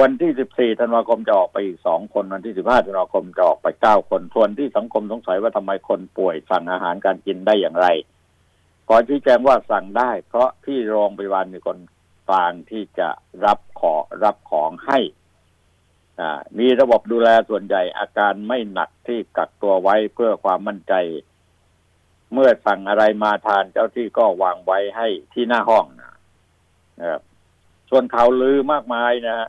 [0.00, 0.30] วันที่
[0.76, 7.86] 14 ธันวาคมจะออกไปอีกสองคน วันที่ 15 ธันวาคมจะออกไปเก้าคน ส่วนที่สังคมสงสัยว่าทำไมคนป่วยสั่งอาหารการกินได้อย่างไร
[8.88, 11.78] ขอชี้แจงว่าสั่งได้ เพราะที่โรงพยาบาลมีคน
[12.28, 13.08] กลางที่จะ
[13.44, 14.98] รับขอรับของให้
[16.58, 20.94] มีระบบดูแลส่วนใหญ่อาการไม่หนักที่กักตัวไว้เพื่อความมั่นใจ
[22.32, 25.84] เมื่อสั่งอะไรมาทานเจ้าที่ก็วางไว้ให้ที่หน้าห้อง
[27.00, 27.22] นะครับ
[27.90, 29.48] ส่วนข่าวลือมากมายนะฮะ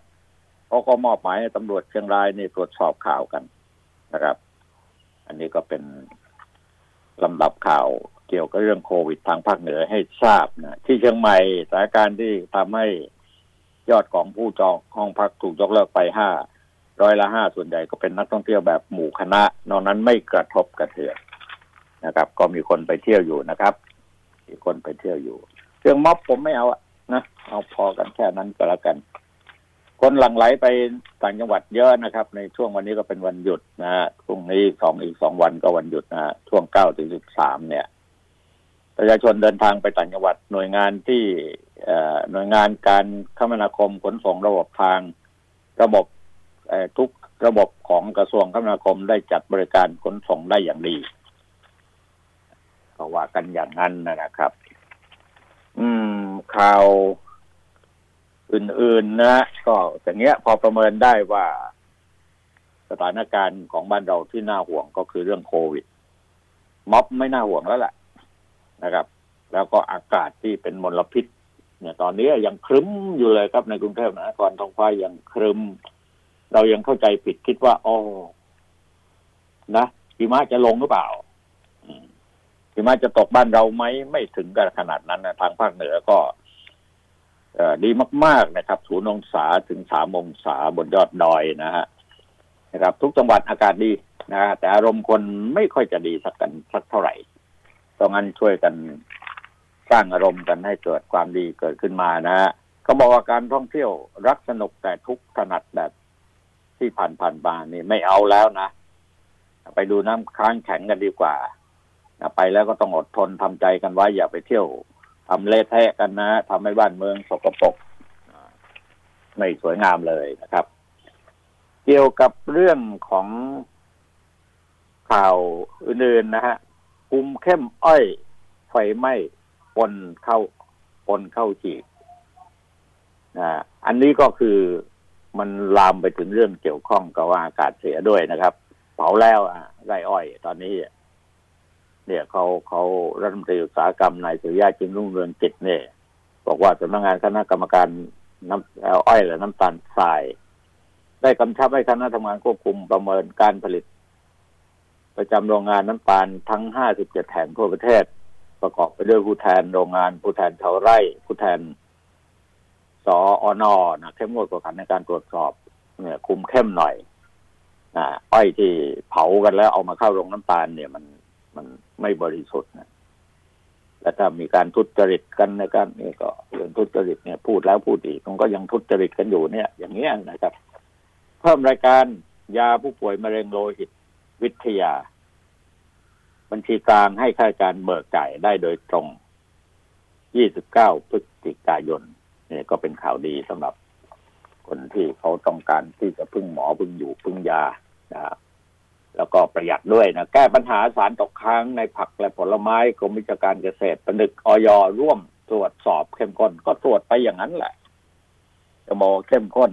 [0.67, 3.43] เขาก็มอบหมายให้ตำรวจเชียงรายนี่ตรวจสอบข่าวกัน
[4.13, 4.35] นะครับ
[5.27, 5.83] อันนี้ก็เป็น
[7.23, 7.87] ลำดับข่าว
[8.29, 11.37] เกี่ยวกับเรื่องโควิดทางภาคเหนือให้ทราบนะที่เชียงใหม่
[11.69, 12.87] สถานการณ์ที่ทำให้
[13.89, 16.29] ยอดของผู้จองห้องพักถูกยกเลิกไปห้า
[17.01, 21.15] ร้อยละห้าส่วนใหญ่ก็เป็นนักท่องเที่ยวแบบหมู่คณะ นอกนั้นไม่กระทบกระเทือน
[22.05, 23.73] นะครับ ก็มีคนไปเที่ยวอยู่นะครับ
[24.47, 25.37] มีคนไปเที่ยวอยู่
[25.81, 26.79] เรื่องม็อบผมไม่เอาอะ
[27.13, 28.97] นะเอาพอกันแค่นั้นก็แล้วกัน
[30.01, 30.65] คนหลั่งไหลไป
[31.21, 37.85] ต่างจังหวัดเยอะนะครับ ในช่วงวันนี้ก็เป็นวันหยุดนะฮะพรุ่งนี้สองอีกสองวันก็วันหยุดนะช่วงเก้าถึงสิบสามเนี่ย
[38.97, 41.23] ประชาชนเดินทางไปต่างจังหวัดหน่วยงานที่
[42.31, 43.05] หน่วยงานการ
[43.37, 44.99] คมนาคมขนส่งระบบทาง
[45.81, 46.05] ระบบ
[46.97, 47.09] ทุก
[47.45, 50.95] ระบบของกระทรวงคมนาคมได้จัดบริการขนส่งได้อย่างดี
[52.97, 54.51] ก็ว่ากันอย่างนั้นนะครับ
[55.79, 55.87] อื
[56.19, 56.23] ม
[56.55, 56.85] ข่าว
[58.53, 59.35] อื่น ๆ นะ
[59.67, 61.45] ก็อย่างเงี้ย พอประเมินได้ว่า
[62.89, 65.85] สถานการณ์ของบ้านเราที่น่าห่วงก็คือเรื่องโควิด
[66.91, 67.93] ม็อบไม่น่าห่วงแล้วแหละ
[68.83, 69.05] นะครับ
[69.53, 71.25] แล้วก็อากาศที่เป็นมลพิษ
[71.79, 75.59] เนี่ย ตอนนี้ยังครึ้มอยู่เลยครับในกรุงเทพมหานครท้องฟ้ายังครึ้ม
[76.53, 77.95] เรายังเข้าใจผิดคิดว่าอ๋อ
[79.77, 79.85] นะ
[80.17, 81.07] หิมะจะลงหรือเปล่า
[82.73, 86.17] หิมะจะตกบ้านเราไหมไม่ถึงกันขนาดนั้นนะทางภาคเหนือก็
[87.83, 87.89] ดี
[88.25, 91.85] มาก ๆ นะครับศูนย์องศาถึงสามองศาบนยอดดอยนะฮะ
[92.73, 93.91] นะครับ ทุกจังหวัดอากาศดี
[94.33, 95.21] นะแต่อารมณ์คน
[95.55, 97.13] ไม่ค่อยจะดีสักกันสักเท่าไหร่
[97.97, 98.73] ต้องงั้นช่วยกัน
[99.91, 102.49] สร้างอารมณ์กันให้เกิดความดีเกิดขึ้นมานะฮะ
[102.83, 103.91] เขาบอกว่าการท่องเที่ยว
[104.27, 105.91] รักสนุกแต่ทุกถนัดแบบ
[106.79, 108.69] ที่ผ่านผ่านมานี่ไม่เอาแล้วนะ
[109.75, 111.35] ไปดูน้ำค้างแข็งกันดีกว่า
[112.35, 114.67] ไปแล้วก็ต้องอดทนทำใจกันไว้อย่าไปเที่ยว
[115.29, 117.75] ทำเละเทะกันนะทำให้บ้านเมืองสกปรก
[119.37, 120.65] ไม่สวยงามเลยนะครับ
[121.85, 123.27] เกี่ยวกับเรื่องของ
[125.11, 125.37] ข่าว
[125.87, 126.55] อื่นๆนะฮะ
[127.09, 128.03] คุมเข้มอ้อย
[128.69, 129.13] ไฟไหม้
[129.77, 130.39] ปนเข้า
[131.07, 131.83] ปนเข้าจีบ
[133.85, 134.57] อันนี้ก็คือ
[135.37, 138.53] มันลามไปถึงเรื่องเกี่ยวข้องกับว่าอากาศเสียด้วยนะครับ
[138.95, 140.73] เผาแล้วอะไรอ้อย ตอนนี้
[142.07, 142.81] เนี่ยเขาเขา
[143.21, 145.81] รัฐมนตรีอุตสาหกรรมนายสุริยะจึงรุ่งเรืองกิจเนี่ย
[146.47, 147.87] บอกว่าสำนักงานคณะกรรมการ
[148.49, 150.23] น้ำอ้อยและน้ำตาลทราย
[151.21, 153.83] ได้กำชับให้คณะทำงานควบคุมประเมินการผลิต
[155.17, 156.63] ประจำโรงงานน้ำตาลทั้ง
[156.97, 158.03] 57 แห่งทั่วประเทศ
[158.61, 161.59] ประกอบไปด้วยผู้แทนโรงงาน ผู้แทนชาวไร่ ผู้แทน
[163.05, 165.51] สออนอนะเข้มงวดกว่าขันในการตรวจสอบ
[166.01, 166.95] เนี่ย คุมเข้มหน่อย
[167.97, 168.71] นะอ้อยที่
[169.09, 171.03] เผากันแล้วเอามาเข้าโรงน้ำตาลเนี่ยมัน
[171.55, 171.65] มัน
[172.01, 172.89] ไม่บริสุทธิ์นะ
[174.01, 180.53] และถ้ามีการทุจริตกันในการนี่ก็เรื่องทุจริตเนี่ย พูดแล้วพูดอีกมันก็ยังทุจริตกันอยู่เนี่ย อย่างนี้นะครับ
[181.41, 182.05] เพิ่มรายการ
[182.57, 183.89] ยาผู้ป่วยมะเร็งโลหิต
[184.43, 184.93] วิทยา
[186.51, 189.05] บัญชีกลางให้ค่าการเบิกจ่ายได้โดยตรง
[190.27, 192.01] 29 พฤศจิกายน
[192.51, 193.73] นี่ก็เป็นข่าวดีสำหรับ
[194.67, 197.63] คนที่เขาต้องการที่จะพึ่งหมอพึ่งอยู่พึ่งยา
[198.13, 198.35] นะ
[199.17, 204.67] แล้วก็ประหยัดด้วยนะแก้ปัญหาสารตกค้างในผักและผลไม้กรมวิชาการเกษตรประดึกออย
[204.99, 205.19] ร่วม
[205.51, 207.73] ตรวจสอบเข้มข้นก็ตรวจไปอย่างนั้นแหละ
[208.85, 209.71] จะบอเข้มข้น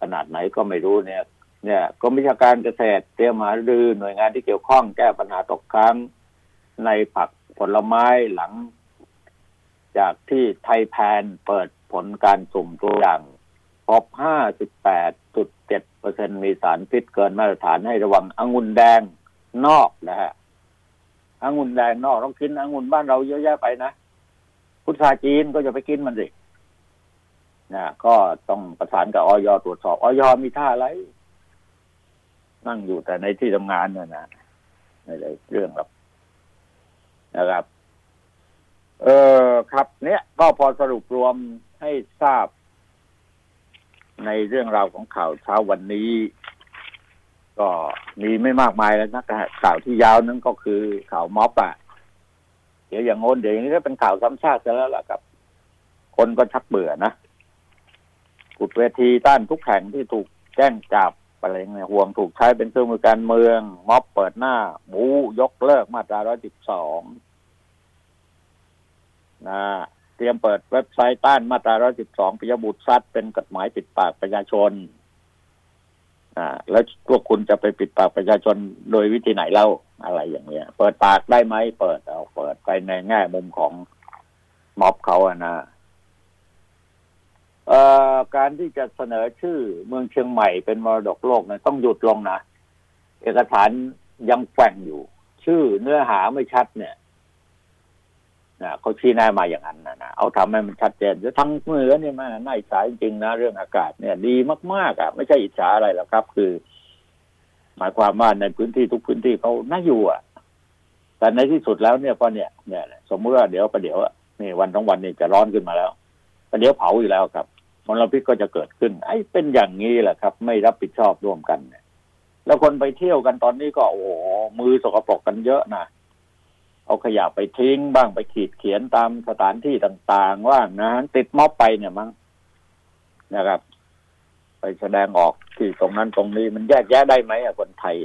[0.00, 1.22] ขนาดไหนก็ไม่รู้เนี่ย
[1.64, 5.94] เนี่ยกรมวิชาการเกษตรเตรียมมาดือหน่วยงานที่เกี่ยวข้องแก้ปัญหาตกค้าง
[6.84, 8.52] ในผักผลไม้หลัง
[9.98, 13.20] จากที่ไทยแพนเปิดผลการสุ่มตัวอย่าง
[13.88, 14.04] พบ
[14.82, 19.00] 58.7เปอร์เซ็นมีสารพิษเกินมาตรฐานให้ระวังองุ่นแดง
[19.66, 20.32] นอกนะฮะ
[21.42, 23.90] องุ่นแดงนอกต้องกินองุ่นบ้านเราเยอะแยะไปนะ
[24.84, 26.26] พุทธาจีนก็จะไปกินมันสิ
[27.74, 28.14] นะก็
[28.48, 30.86] ต้องประสานกับออยตรวจสอบออยมีท่าอะไร
[32.66, 34.24] นั่งอยู่แต่ในที่ทำงานเนี่ยนะ
[35.04, 35.88] ไม่ได้เรื่องครับ
[37.36, 37.64] นะครับ
[39.02, 39.08] เอ
[39.48, 41.34] อครับ เนี้ยก็พอสรุปรวม
[41.80, 41.90] ให้
[42.22, 42.46] ทราบ
[44.26, 46.10] ในเรื่องราวของข่าวเช้าวันนี้
[47.58, 47.68] ก็
[48.22, 49.24] มีไม่มากมายแล้วนะ
[49.62, 50.82] ข่าวที่ยาวนั้นก็คือ
[51.12, 51.72] ข่าวม็อบอะ
[52.88, 55.20] เดี๋ยวอย่างโน้นเดี๋ยวอย่างนี้ก็เป็นข่าวซ้ำซากซะแล้วล่ะครับ
[56.16, 57.12] คนก็ชักเบื่อนะ
[58.58, 64.56] กุดเวทีต้านทุกแห่งที่ถูกแจ้งจับอะไรเงี้ยห่วงถูกใช้เป็นเครื่องมือการเมือง ม็อบเปิดหน้า
[64.92, 65.04] บู
[65.40, 67.00] ยกเลิกมาตราร้อยสิบสอง
[69.48, 69.62] นะ
[70.20, 71.74] ตรียมเปิดเว็บไซต์ต้านมาตรา
[72.08, 74.72] 112 ปิยบุตรซัดเป็นกฎหมายปิดปากประชาชน
[76.36, 78.56] อ่าแล้วพวกคุณจะไปปิดปากประชาชน
[78.90, 79.68] โดยวิธีไหนเล่า
[80.04, 83.72] อะไรอย่างเงี้ย เปิดปากได้ไหมเปิดเอาเปิดไปในแง่มุมของ
[84.80, 85.54] ม็อบเขาอะนะ
[87.68, 87.80] เอ่
[88.14, 92.38] อการที่จะเสนอชื่อเมืองเชียงใหม่เป็นมรดกโลกนะต้องหยุดลงนะ
[93.22, 93.70] เอกสาร
[94.30, 95.00] ยังแฝงอยู่
[95.44, 96.94] ชื่อเนื้อหาไม่ชัดเนี่ย
[98.62, 104.34] นะเขาชี้แนะมาอย่างนั้นนะนะเอาทำให้มันชัดเจนจะทั้งเมือเนี่ยมันน่าอิจฉาจริงๆนะเรื่องอากาศเนี่ย ดี
[104.72, 106.50] มากๆอะไม่ใช่อิจฉาอะไรหรอกครับ คือ
[107.78, 110.20] หมายความว่าในพื้นที่ทุกพื้นที่เขาน่าอยู่อะ
[111.18, 113.98] แต่ในที่สุดแล้วเนี่ยพอเนี่ย เนี่ย สมมติว่าเดี๋ยวประเดี๋ยว
[114.40, 115.90] นี่วันทั้งวันนี่จะร้อนขึ้นมาแล้ว
[116.50, 117.46] ประเดี๋ยวเผาอีกแล้วครับ
[117.86, 121.84] มลพิษก็จะเกิดขึ้น ไอ้เป็นอย่างนี้แหละครับ ไม่รับผิดชอบร่วมกันเนี่ย
[122.46, 124.02] แล้วคนไปเที่ยวกันตอนนี้ก็โอ้
[124.58, 125.84] มือสกปรกกันเยอะนะ
[126.90, 132.10] เอาขยะไปทิ้งบ้างไปขีดเขียนตามสถานที่ต่างๆ ว่างนะติดม็อบไปเนี่ยมั้ง
[133.34, 133.60] นะครับ
[134.60, 137.96] ไปแสดงออกที่ตรงนั้นตรงนี้มันแยกแยะได้ไหมอะคนไทย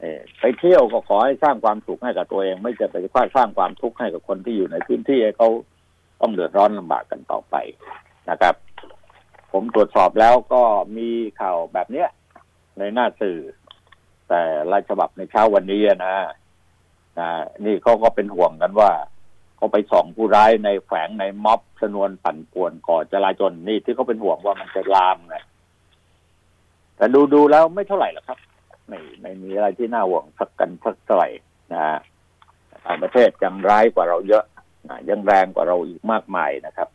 [0.00, 0.04] เอ
[0.40, 5.48] ไปเที่ยวก็ขอให้สร้างความสุขให้กับตัวเอง ไม่จะไปคว้าสร้างความทุกข์ให้กับคนที่อยู่ในพื้นที่เขา
[6.20, 7.54] ต้องเดือดร้อนลำบากกันต่อไป
[8.30, 8.54] นะครับ
[9.52, 10.62] ผมตรวจสอบแล้วก็
[10.96, 11.08] มี
[11.40, 12.08] ข่าวแบบเนี้ย
[12.78, 13.38] ในหน้าสื่อ
[14.28, 14.40] แต่
[14.72, 16.14] รายฉบับในเช้าวันนี้นะ
[17.18, 17.28] นะ
[17.64, 25.36] นี่เขาก็เป็นห่วงกันว่ากก็ไปส่องผู้ร้ายในแฝงในม็อบชนวนปั่นป่วนก่อจลาจลนี่ที่เขาเป็นห่วงว่ามันจะลามไง
[26.96, 28.38] แต่ดูดูแล้วไม่เท่าไหร่หรอกครับ
[28.88, 31.28] ไม่ไม่มีอะไรที่น่าห่วงสักกันสักเท่าไหร่
[31.72, 31.98] นะฮะ
[32.86, 34.44] ต่างประเทศยังร้ายกว่าเราเยอะ
[34.88, 36.88] นะยังแรงกว่าเราอีกมากมายนะครับ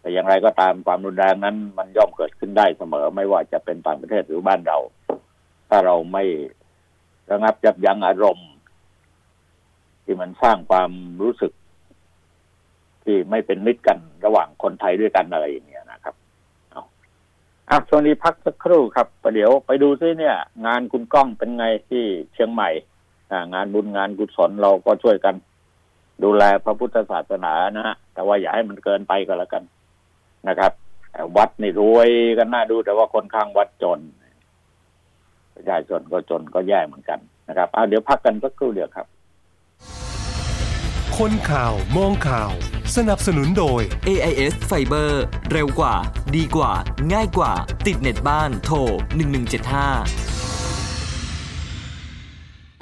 [0.00, 4.78] แต่อย่างไรก็ตามความรุนแรงนั้น มันย่อมเกิดขึ้นได้เสมอ ไม่ว่าจะเป็นต่างประเทศหรือบ้านเรา
[5.68, 6.24] ถ้าเราไม่
[7.30, 8.48] ระงับยับยั้งอารมณ์
[10.10, 10.90] ที่มันสร้างความ
[11.22, 11.52] รู้สึก
[13.04, 16.14] ที่ไม่เป็นมิตรกันระหว่างคนไทยด้วยกันอะไรอย่างเงี้ยนะครับ
[16.70, 16.82] เอา
[17.70, 22.70] อะช่วงนี้พักสักครู่ครับประเดี๋ยวไปดูซิเนี่ย งานคุณก้องเป็นไงที่เชียงใหม่
[23.30, 25.34] อ่างานบุญงานกุศลเราก็ช่วยกัน
[26.22, 29.62] ดูแลพระพุทธศาสนานะฮะแต่ว่าอย่าให้มันเกินไปก็แล้วกัน
[30.48, 30.72] นะครับ
[31.12, 34.00] แต่วัดนี่รวยกันน่าดูแต่ว่าคนข้างวัดจน
[35.54, 37.18] ประชาชนก็จนก็แย่เหมือนกัน
[37.48, 39.06] นะครับเอาเดี๋ยวพักกันสักครู่เดียวครับ
[41.16, 42.52] คนข่าวมองข่าว
[42.96, 45.10] สนับสนุนโดย AIS Fiber
[45.52, 45.94] เร็วกว่า
[46.36, 46.72] ดีกว่า
[47.12, 47.52] ง่ายกว่า
[47.86, 48.88] ติดเน็ตบ้านโทร 1175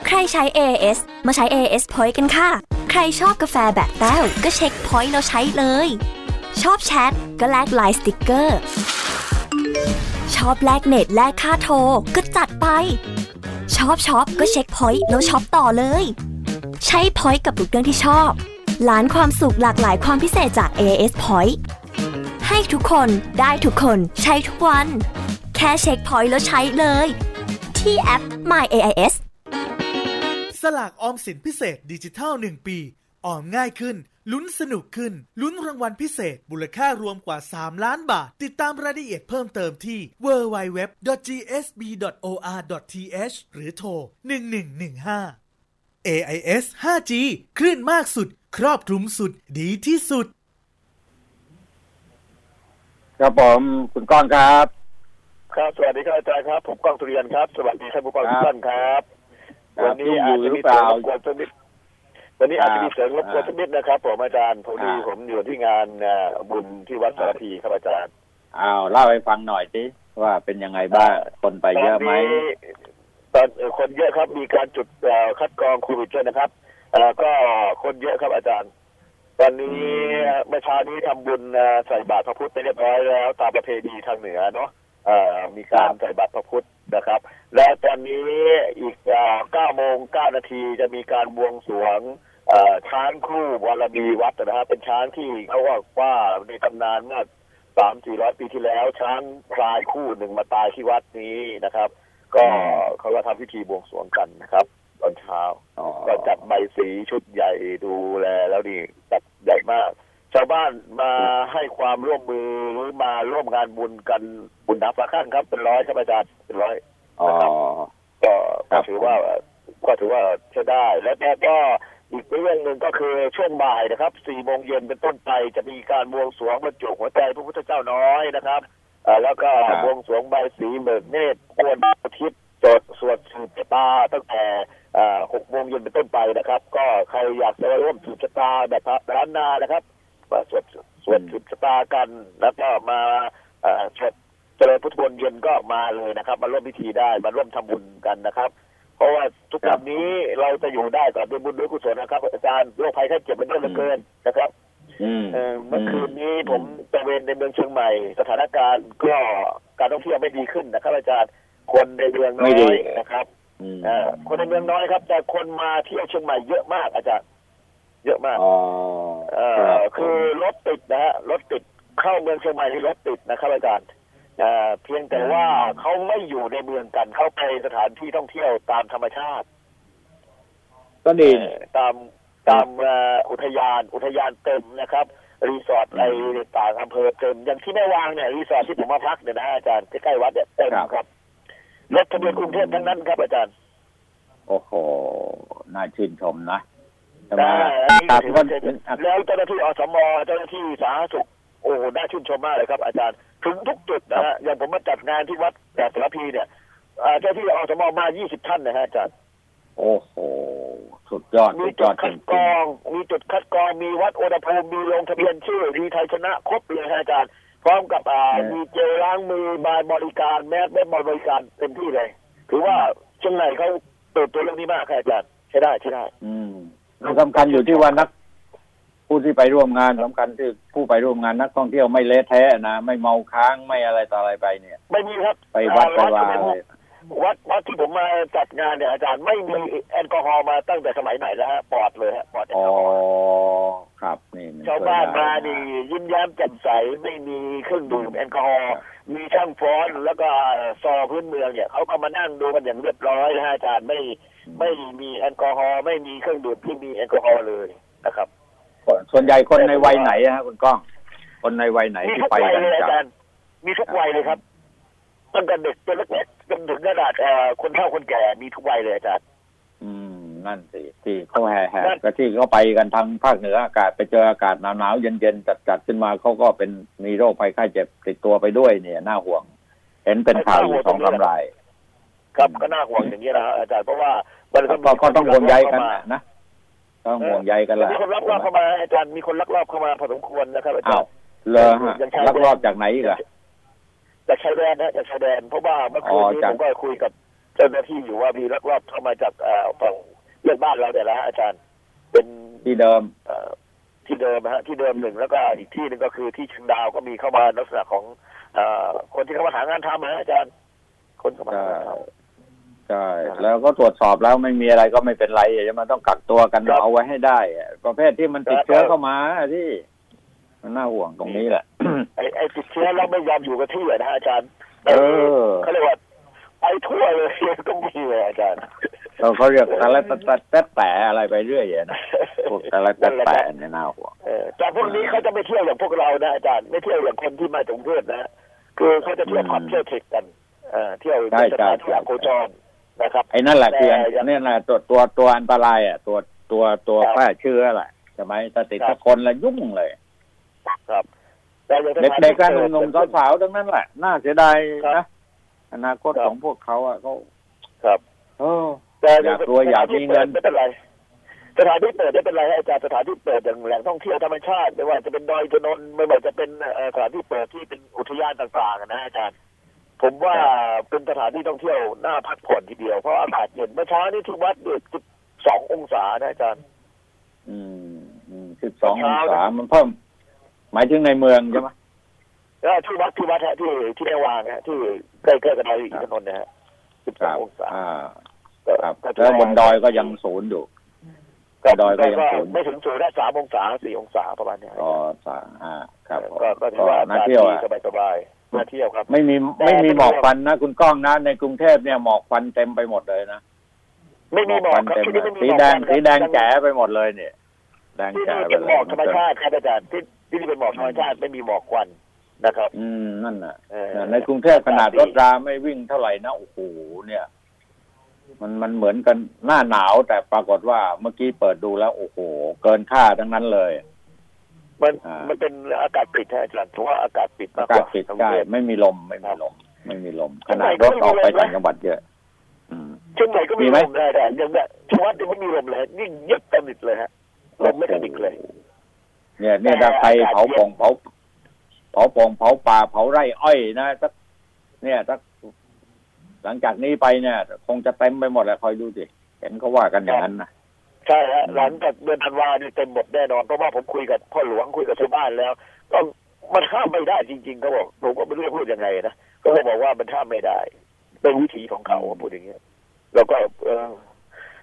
[0.07, 2.51] ใครใช้ AIS มาใช้ AIS Point กันค่ะ
[2.91, 5.89] ใครชอบกาแฟแบบแต้ว ก็เช็ค Point แล้วใช้เลย
[6.63, 8.59] ชอบแชทก็แลกไลน์สติกเกอร์
[10.37, 11.75] ชอบแลกเน็ตแลกค่าโทร
[12.15, 12.67] ก็จัดไป
[13.77, 16.05] ชอบช็อปก็เช็ค Point แล้วช็อปต่อเลย
[16.85, 18.31] ใช้ Point กับทุกเรื่องที่ชอบ
[18.89, 21.55] ล้านความสุขหลากหลายความพิเศษจาก AIS Point
[22.49, 23.09] ให้ทุกคน
[23.41, 24.87] ได้ทุกคนใช้ทุกวัน
[25.57, 27.07] แค่เช็ค Point แล้วใช้เลย
[27.79, 29.15] ที่แอป My AIS
[30.61, 32.79] สลากออมสินพิเศษดิจิทัล 1 ปี
[33.27, 33.97] ออมง่ายขึ้น
[34.33, 40.97] ลุ้นสนุกขึ้น ลุ้นรางวัลพิเศษมูลค่ารวมกว่า 3 ล้านบาท ติดตามรายละเอียดเพิ่มเติมที่ www.gsb.or.th
[43.53, 45.46] หรือโทร 1115
[46.09, 47.13] AIS 5G
[47.59, 50.27] คลื่นมากสุด ครอบคลุมสุดดีที่สุด
[53.21, 53.61] ครับผม
[53.93, 54.67] คุณก้องครับ
[55.57, 59.03] ครับ สวัสดีครับอาจารย์ครับ ผมก้องสุริยันครับ สวัสดีท่านผู้ฟังครัทุบกท่านครับ
[59.79, 61.51] ครับ วันนี้อาจจะมียุ่งอยู่หรือเปเสียล่างรบกวนสักนิด
[62.39, 68.13] วันนี้อาจจะมีเสียงรบกวนอ่าสักนิดนะครับผมอาจารย์พอดีอ่าผมอยู่ที่งานเอ่อบุญที่วัดสารพีครับอาจารย์
[68.61, 69.83] อ้าวเล่าให้ฟังหน่อยสิ
[70.23, 71.11] ว่าเป็นยังไงบ้าง
[71.43, 72.13] คนไปเยอะไหม
[73.37, 76.51] ตอนนี้ตอนเอ่อคนเยอะครับมีการจุดเอ่อคัดกรองโควิดด้วยนะครับ
[76.93, 77.31] เอ่อก็
[77.83, 78.71] คนเยอะครับอาจารย์
[79.41, 79.81] ตอนนี้
[80.47, 84.69] เมื่อเช้านี้ทำบุญเอ่อใส่บาตรพระพุทธไปเรียบร้อยแล้ว ตามประเพณีทางเหนือเนาะ
[85.07, 87.21] เอ่อมีการใส่บาตรพระพุทธนะครับ
[87.55, 88.27] และตอนนี้
[88.81, 88.97] อีก
[89.53, 92.01] เก้าโมงเก้านาทีจะมีการบวงสรวง
[92.49, 96.15] เอ่อช้างครูวรบีวัดนะฮะเป็นช้างที่เขาว่าว่า
[96.49, 97.23] ในตำนานเมื่อ
[97.79, 99.21] สามสี่ร้อยปีที่แล้ว ช้าง
[99.53, 101.91] พลายคู่หนึ่งมาตายที่วัดนี้นะครับ
[102.35, 102.47] ก็
[102.99, 104.67] เขาก็ทำพิธีบวงสรวงกันนะครับ
[105.01, 105.43] ตอนเช้า
[105.79, 107.53] อ๋อก็จัดใบสีชุดใหญ่
[107.85, 108.81] ดูแลแล้วนี่
[109.13, 109.89] จัดใหญ่มาก
[110.35, 111.13] ชาวบ้านมา
[111.53, 114.23] ให้ความร่วมมือหรือมาร่วมงานบุญกัน
[114.67, 116.75] บุญนับละขั้นครับ เป็นร้อยครับอาจารย์เป็นร้อย
[117.21, 117.29] อ๋อ
[118.25, 118.33] ก็
[118.71, 119.15] ครัก็บถือว่า
[119.87, 121.57] ก็ถือว่าใช้ได้ และแต่ก็
[122.13, 128.71] อีกเรื่องหนึ่งก็คือช่วงบ่ายนะครับสี่โมงเย็นเป็นต้นไปจะมีการบวงสรวงบรรจุหัวใจพระพุทธเจ้าน้อยนะครับอ่า
[129.23, 134.45] แล้วก็ครับบวงสรวงใบายสีเบิกเนตรกวนอาทิตย์สดสวดสืบชะตาตั้งแต่
[134.97, 138.83] อ่าหกโมงเย็นเป็นต้นไปนะครับ ก็ใครอยากจะร่วมสืบชะตาแบบ
[139.17, 139.83] ร้านนานะครับ
[140.31, 140.65] มาสวด
[141.05, 142.09] สวดสืบชะตากัน
[142.41, 143.01] แล้วก็มา
[143.65, 144.13] อ่าสวด
[144.57, 148.51] เจริญพุทธมนต์เย็นก็มาเลยนะครับ มาร่วมพิธีได้มาร่วมทำบุญกันนะครับ
[148.97, 150.07] เพราะว่าทุกวันนี้
[150.41, 154.66] เราจะอยู่ได้ก็ด้วยบุญด้วยกุศลนะครับอาจารย์โรคภัยไข้เจ็บมันเยอะเหลือเกินนะครับอืม
[155.35, 159.17] เอ่อเมื่อคืนนี้ผมตระเวนในเมืองเชียงใหม่ สถานการณ์ก็
[159.79, 161.31] การท่องเที่ยวไม่ดีขึ้นนะครับอาจารย์
[161.73, 163.27] คนในเมืองน้ไม่ดีอยนะครับ
[163.63, 167.29] อืมเอ่อคนในเมืองน้อยครับ แต่คนมาเที่ยวเชียงใหม่เยอะมากอาจารย์
[168.05, 168.55] เยอะมากอ๋อ
[169.37, 171.63] เอ่ครัอบคือรถติดนะฮะรถติด
[172.01, 173.87] เข้าเมืองเชียงใหม่นี่รถติดนะครับอาจารย์
[174.39, 175.45] เอ่อเพียงแต่ว่า
[175.81, 179.47] เขาไม่อยู่ในเมืองกันเขาไปสถานที่ท่องเที่ยวตามธรรมชาติ
[181.05, 181.95] ก็ดีเอ่อตาม
[182.49, 185.07] ตามเอ่ออุทยานอุทยานเต็มนะครับ
[185.49, 186.03] รีสอร์ทใน
[186.59, 191.07] ต่างอำเภอเต็มอย่างที่แม่วางเนี่ยรีสอร์ทที่ผมมาพักเนี่ยนะอาจารย์ใกล้ๆวัดเนี่ยเต็มครับ
[191.95, 193.55] รถทะเบียนกรุงเทพทั้งนั้นครับอาจารย์
[194.49, 194.71] โอ้โห
[195.75, 196.61] น่าชื่นชมนะ
[197.27, 201.27] ใช่ไหมได้อันนี้ครับถือก็ว่าเป็นแล้วเจ้าหน้าที่อสมเจ้าหน้าที่สาธารณสุข
[201.63, 206.47] โอ้โหน่าชื่นชมมากเลยครับ อาจารย์ถึงทุกจุดนะฮะอย่างผมมาจัดงานที่วัดแดดสารภีเนี่ย
[207.03, 209.15] อ่าเจ้าหน้าที่อสมมา 20 ท่านนะฮะอาจารย์
[209.79, 210.15] โอ้โห
[211.11, 217.31] สุดยอดมีสุดยจุอดดจคัดกริรงอง มีจุดคัดกรองมีวัดอุณหภูมิมีลงทะเบียนชื่อรีไทยชนะครบเลยฮะอาจารย์
[217.65, 222.09] พร้อมกับอ่ามีเจลล้างมือบายบริการแมสได้บริการเต็มที่เลย
[222.51, 222.77] ถือว่า
[223.19, 223.69] เชียงใหม่เขา
[224.13, 226.55] เติบโตเรื่องนี้มากครับอาจารย์ใช้ได้ใช้ได้ ๆอืม
[227.05, 228.09] มันสำคัญอยู่ที่ว่านัก
[229.09, 236.57] ผู้ที่ไปร่วมงานสำคัญที่ผู้ไปร่วมงานนักท่องเที่ยวไม่เละเทะนะไม่เมาค้างไม่อะไรต่ออะไรไปเนี่ย ไม่มีครับไปวัดไปอ่วาที่ผม
[237.23, 239.61] วัดวัดที่ผมมาจัดงานเนี่ยอาจารย์ไม่มี
[239.93, 245.59] แอลกอฮอล์มาตั้งแต่สมัยไหนแล้วฮะปลอดเลยฮะปลอดแอลอ๋อกอฮอล์ครับนี่มัชาวบ้านช่วยมาได้นี่
[245.91, 246.69] ยิ้มแย้มแจ่มใส
[247.03, 248.73] ไม่มีเครื่องดื่มแอลกอฮอล์
[249.15, 250.29] มีช่างฟ้อนแล้วก็
[250.83, 253.99] ซอพื้นเมืองเนี่ยเขาก็มานั่งดูกันอย่างเรียบร้อยนะฮะอาจารย์ไม่
[254.59, 257.69] ไม่มีแอลกอฮอล์ไม่มีเครื่องดื่มที่มีแอลกอฮอล์เลย
[258.07, 258.29] นะครับ
[259.13, 260.79] ส่วนใหญ่คนในวัยไหนฮะคุณก้อง
[261.43, 263.11] คนในวัยไหนมีที่ทุกไปวัยกันเลยอาจัจารย์
[263.67, 264.39] มีทุกวัยเลยครับ
[265.35, 269.27] ตั้งแต่เด็กจนเล็กๆ จนถึงขนาดเอ่อคนเฒ่าคนแก่มีทุกวัยเลยอาจารย์
[269.83, 276.71] อืมนั่นสิที่เขาแห่แห่นั่นก็ที่เขาไปกันทางภาคเหนืออากาศไปเจออากาศหนาวๆเย็นๆจัดๆขึ้นมาเขาก็เป็น
[277.05, 279.43] มีโรคภัยไข้เจ็บติดตัวไปด้วยเนี่ยน่าห่วง
[280.05, 281.43] เห็นเป็นข่าวอยู่สองสามราย
[282.37, 284.13] ครับก็น่าห่วงอย่างนี้นะฮะอาจารย์เพราะว่า
[284.55, 286.21] มันก็ก็ก็ต้องห่วงใยกันนะนะ
[287.07, 291.09] ต้องห่วงใยกันแหละมีคนลักลอบเข้ามาอาจารย์มีคนลักลอบเข้ามาพอสมควรนะครับอาจาอ้ารวย์
[291.53, 291.95] เลยฮะ
[292.29, 293.19] ลักลอบจากไหนอีกอะ
[294.29, 297.13] จากชายแดนนะจากชายแดนเพราะว่าเมื่อคืนอ๋อนี้จากผมก็คุยกับ
[297.57, 299.95] เจ้าหน้าที่อยู่ว่ามีลักลอบเข้ามาจากเอ่อฝั่ง
[300.41, 301.61] เพื่อนบ้านเราเนี่ยแหละฮะอาจารย์
[302.13, 302.27] เป็น
[302.65, 303.49] ที่เดิมเอ่อ
[304.07, 308.05] ที่เดิมนะฮะที่เดิมหนึ่งแล้วก็อีกที่หนึ่งก็คือที่เชียงดาวก็มีเข้ามาลักษณะของ
[308.55, 310.53] เอ่อคนที่เข้ามาหางานทำนะฮะอาจารย์
[311.23, 313.07] คนเข้ามาใช่หางานทำใช่
[313.43, 319.17] แล้วก็ตรวจสอบแล้วไม่มีอะไรก็ไม่เป็นไรจะมาต้องกักตัวกันครับเอาไว้ให้ได้อะประเภทที่มันติดครับเชื้อเข้ามา
[319.55, 319.69] ที่
[320.67, 321.65] มันน่าห่วงตรงนี้แหละ
[322.17, 324.49] ไอ้ไอ้ติดเชื้อแล้วไม่ยอมอยู่กับที่อะนะอาจารย์
[324.87, 324.93] เอ
[325.45, 325.97] อเขาเรียกว่า
[326.61, 327.33] ไปทั่วเลย
[327.69, 328.61] ก็มีเลยอาจารย์
[329.21, 332.01] เราเขาเรียกแต่ละแต่แต่แต่อะไรไปเรื่อยอะนะ
[332.51, 338.29] พวกแต่ละแต่แต่เนี่ยน่าห่วงเออแต่พวกนี้เขาจะไม่เที่ยวอย่างพวกเรานะอาจารย์ไม่เที่ยวอย่างคนที่มาจากกรุงเทพนะ
[338.79, 340.25] คือเขาจะเที่ยวผับอืมเที่ยวเทคกัน
[340.73, 342.49] เออเที่ยวใช่ในสถานใช่ที่โคจร
[343.03, 346.17] นะครับ ไอ้นั่นแหละคืออันแต่ยังนี่แหละตัวตัวตัวอันตรายอะตัว
[346.53, 349.91] ตัวตัวครับแพร่เชื้อแหละใช่ไหมถ้าติดครับสักคนละยุ่งเลย
[350.91, 351.05] ครับ
[351.67, 355.05] แต่อย่างสถานเด็กๆกันที่หนุ่มๆสาวๆทั้งนั้นแหละ น่าเสียดายครับนะ
[355.73, 357.15] อนาคตครับของพวกเขาอะเขา
[357.85, 358.01] ครับ
[358.41, 358.67] เออ
[359.01, 360.65] แต่อยากรวยอยากมีเงินไม่เป็นไร
[361.59, 369.37] สถานที่เปิดไม่เป็นไรอาจารย์สถานที่เปิดอย่างแหล่งท่องเที่ยวธรรมชาติไม่ว่าจะเป็นดอยจะนนท์ไม่ว่าจะเป็นเอ่อสถานที่เปิดที่เป็นอุทยานต่างๆนะอาจารย์
[370.03, 370.37] ผมว่า
[370.89, 374.83] เป็นสถานที่ท่องเที่ยวน่าพักผ่อนทีเดียวเพราะอากาศเย็นเมื่อเช้านี้ที่วัดเดือด
[375.47, 376.65] สององศานะอาจารย์
[377.49, 377.57] อื
[377.95, 379.89] มสิบสองอเช้างนะศามันเพิ่ม
[380.77, 381.69] หมายถึงในเมืองใช่ไหม
[382.63, 384.77] แล้วที่วัดที่วัดฮะที่ที่แม่วางฮะที่
[385.25, 386.47] ใกล้ใกล้ๆกับดอยอินทนนท์นะฮะ
[387.07, 387.87] สิบคสอรังบองศาอ่า
[388.67, 390.63] ก็ครับก็ถืแล้วบนดอยก็ยังก็ศูนย์อยู่
[391.83, 394.93] ดอยก็ยังศูนย์ไม่ถึงศูนย์ได้สามองศาสี่องศาประมาณเนี้ยอ๋อ
[395.27, 395.75] สามอ่า
[396.09, 403.41] ครับผมก็ก็ถือว่าน่าเที่ยวอะสบายสบายๆน่าเที่ยวครับ ไม่มีแต่ไม่มีเป็นหมอกเรื่องควันนะคุณก้องนะในกรุงเทพเนี่ยหมอกควันเต็มไปหมดเลยนะ
[404.35, 407.33] ไม่มีหมอกควันครับเต็มที่เลนี่ยไม่มีสีหมอกแดงครับสีแดงแจ๋ไปหมดเลยเนี่ย
[407.97, 411.89] แดงที่แจ๋นี่ไปเป็นเลหมยอกธรรมชาติครับอาจารย์ที่ ที่นี่เป็นหมอกธรรมชาติไม่มีหมอกควัน
[412.45, 416.59] นะครับ อืมนั่นน่ะเออในกรุงเทพขนาดรถราไม่วิ่งเท่าไหร่นะโอ้โห
[417.07, 417.25] เนี่ย
[418.41, 422.19] มันมันเหมือนกันหน้าหนาวแต่ปรากฏว่าเมื่อกี้เปิดดูแล้วโอ้โห
[422.63, 423.73] เกินค่าทั้งนั้นเลย
[424.83, 429.55] มันอ่ามัมันเป็นอากาศปิดฮะอาจารย์ถือว่าอากาศปิดมากอากกาศว่าปิดกรุงใช่เทพไม่มีลมไม่มีลม
[429.87, 432.01] ไม่มีลม ขนาดทำไมรถออกไปก็ไม่มีลมนะต่างจังหวัดเยอะ
[432.71, 437.11] อืมเชียงใหม่ก็มีมีไหมลมเลยแต่ยังแบบที่วัดยังไม่มีลมเลยนี่เย็บสนิทเลยฮะ
[437.65, 438.35] ลมไม่กระดิกเลย
[439.41, 440.89] เนี่ยเนี่ยแต่ถ้าใครอากาศเผาเย็นป่งเผา
[441.93, 444.13] เผาป่งเผาป่าเผาไร่อ้อยนะสัก
[444.83, 445.19] เนี่ยสัก
[446.45, 449.05] หลังจากนี้ไปเนี่ยคงจะเต็มไปหมดแหละคอยดูสิ
[449.41, 450.51] เห็นเขาว่ากันอย่างนั้นนะ
[451.07, 455.53] ใช่ฮะอืมหลังจากเดือนธันวาเนี่ยเต็มหมดแน่นอนเพราะว่าผมคุยกับพ่อหลวงคุยกับชาวบ้านแล้ว
[455.93, 455.99] ก็
[456.55, 460.59] มันห้ามไม่ได้จริงๆเขาบอกผมก็ไม่รู้จะพูดยังไงนะก็เลยบอกว่ามันห้ามไม่ได้
[461.21, 462.61] เป็นวิถีของเขาพูดอย่างเงี้ย
[463.15, 463.87] เราก็เออ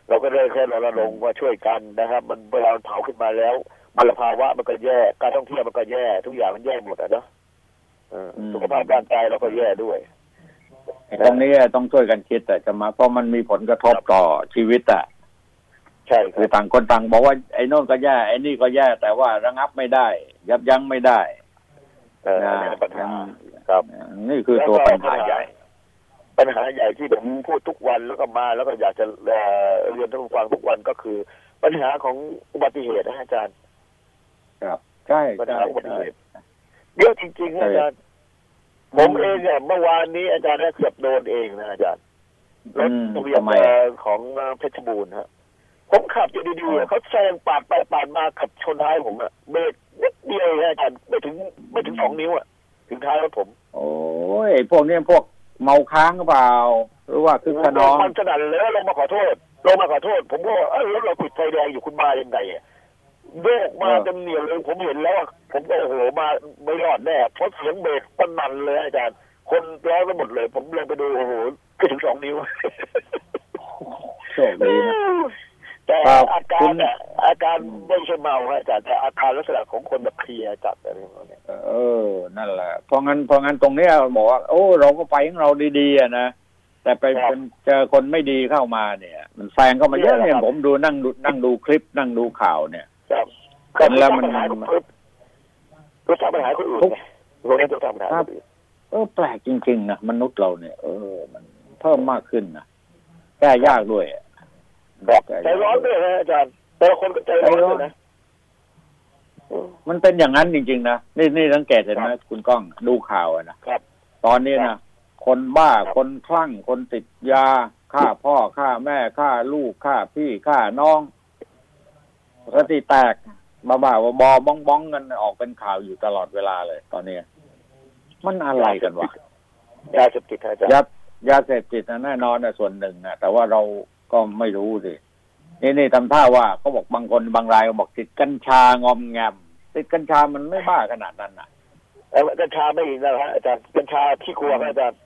[0.07, 3.55] เราก็เลยแค่เราลงค์ว่าช่วยกันนะครับ มันเวลามันเผาขึ้นมาแล้ว
[3.97, 7.25] มลภาวะมันก็แย่ การท่องเที่ยวมันก็แย่ ทุกอย่างมันแย่หมดอะเนาะ
[8.11, 9.97] เอออมสุขภาพร่างกายเราก็แย่ด้วย
[11.07, 14.23] ไอ้ตรงนี้ต้องช่วยกันคิดแต่จะมาเพราะมันมีผลกระทบต่อ
[14.55, 15.03] ชีวิตอะ
[16.07, 20.07] ใช่คคือรับต่างคนต่างบอกว่าไอ้โน่นก็แย่ไอ้นี่ก็แย่แต่ว่าระงับไม่ได้
[20.49, 21.19] ยับยั้งไม่ได้
[22.23, 23.83] เออนะนี่เป็นปัญหายังครับ
[24.29, 25.41] นี่คือตัวปัญหาใหญ่
[26.37, 29.39] ปัญหาใหญ่ที่ผมพูดทุกวันแล้วก็มาแล้วก็อยากจะเอ่
[29.69, 31.17] อเรียนท่านผู้ฟังทุกวันก็คือ
[31.63, 32.15] ปัญหาของ
[32.53, 33.55] อุบัติเหตุนะอาจารย์
[34.63, 36.17] ครับใช่ปัญใช่หาอุบัติใช่เหตุ
[36.97, 37.97] เยอะจริงๆนะอาจารย์
[38.97, 42.03] ผมเองเนี่ยเมื่อวานนี้อาจารย์ได้เกือบโดนเองนะอาจารย์
[42.77, 44.19] รถอืมทะเบียนทำไมเอ่อของ
[44.57, 45.27] เพชรบูรณ์ฮะ
[45.91, 51.35] ผมขับอยู่ดีๆอะเขาแซงปาดไปปาดมาขับชนท้ายผมอะเบรกนิดเดียวนะอาจารย์ไม่ถึง
[51.71, 52.45] ไม่ถึงสองนิ้วอะ
[52.89, 53.91] ถึงท้ายรถผม โอ้
[54.49, 55.23] ยพวกนี้พวก
[55.63, 56.51] เมาค้างหรือเปล่า
[57.07, 59.35] หรือว่าคึกขนองมันสนั่นเลยลงมาขอโทษ
[59.65, 62.61] ลงมาขอโทษ ผมก็ว่าเอ้ยรถเราติดไฟแดงอยู่คุณมายังไงอะ
[63.41, 66.27] โยกมาเออจนเหนียวเลยผมเห็นแล้วอะผมก็โอ้โหมา
[66.63, 69.15] ไม่รอดแน่เพราะเสียงเบรกมันนันเลยอาจารย์
[69.49, 71.33] คนร้อยไปหมดเลย ผมลงไปดูโอ้โห
[71.79, 72.35] ก็ถึงสองนิ้ว
[74.33, 74.95] โชคดีนะ
[75.87, 77.57] แต่ครับอาคุการณอะอาการ
[77.87, 81.73] ไม่ใช่เมาฮะอาจารย์แต่อาการลักษณะของคนแบบเพลียจัดอะไรประมาณเนี้ยเอ
[82.07, 86.27] อ นั่นแหละเพราะงั้นเพราะงั้นตรงเนี้ยบอกว่าโอ้เราก็ไปของเราดีๆอะนะ
[86.83, 92.85] แต่ไปเป็นเจอคนไม่ดีเข้ามาเนี่ย มันแซงเข้ามาเยอะเนี่ยผมดูนั่งดูนั่งดูคลิปนั่งดูข่าวเนี่ย
[93.17, 93.27] ครับ
[93.77, 94.71] เห็นแล้วมันก็สร้างปัญหา
[96.07, 96.97] ก็สร้างปัญหาคนอื่นไง
[97.47, 98.43] พวกนี้ต้องสร้างปัญหาคนอื่น
[98.91, 101.43] เออแปลกจริงๆนะมนุษย์เราเนี่ย เออ มัน
[101.81, 102.65] เพิ่มมากขึ้นนะ
[103.39, 104.23] แก้ยากด้วยอะ
[105.07, 107.91] ครับแก้ใจยากร้อนด้วยนะอาจารย์แต่ละคนก็ใจร้อนด้วยนะ
[109.87, 113.81] มันเป็นอย่างนั้นจริง ๆ นะนี่นี่สังเกตเห็นไหมคุณก้องดูข่าวอะนะครับ
[114.25, 114.77] ตอนนี้นะ
[115.25, 117.47] คนบ้าครับคนคลั่งคนติดยา
[117.93, 120.99] ฆ่าพ่อฆ่าแม่ฆ่าลูกฆ่าพี่ฆ่าน้อง
[122.55, 123.15] สติแตก
[123.69, 127.17] บ้าบ้าๆบอบ้องบ้องๆกันออกเป็นข่าวอยู่ตลอดเวลาเลย ตอนนี้
[128.25, 129.09] มันอะไรกันวะ
[129.97, 130.81] ยาเสพติดอาจารย์ยา
[131.29, 133.61] ยาเสพติดนะแน่นอนนะส่วนหนึ่งนะแต่ว่าเรา
[134.11, 134.93] ก็ไม่รู้สิ
[135.61, 139.33] นี่นี่ทำท่าว่าเขาบอกบางคนบางรายก็บอกติดกัญชางอมแงม
[139.75, 141.47] ติดกัญชามันไม่บ้าขนาดนั้นนะ
[142.11, 144.97] เอ้ยกัญชาไม่อีกนะฮะอาจารย์กัญชาที่กลัวไหมอาจารย์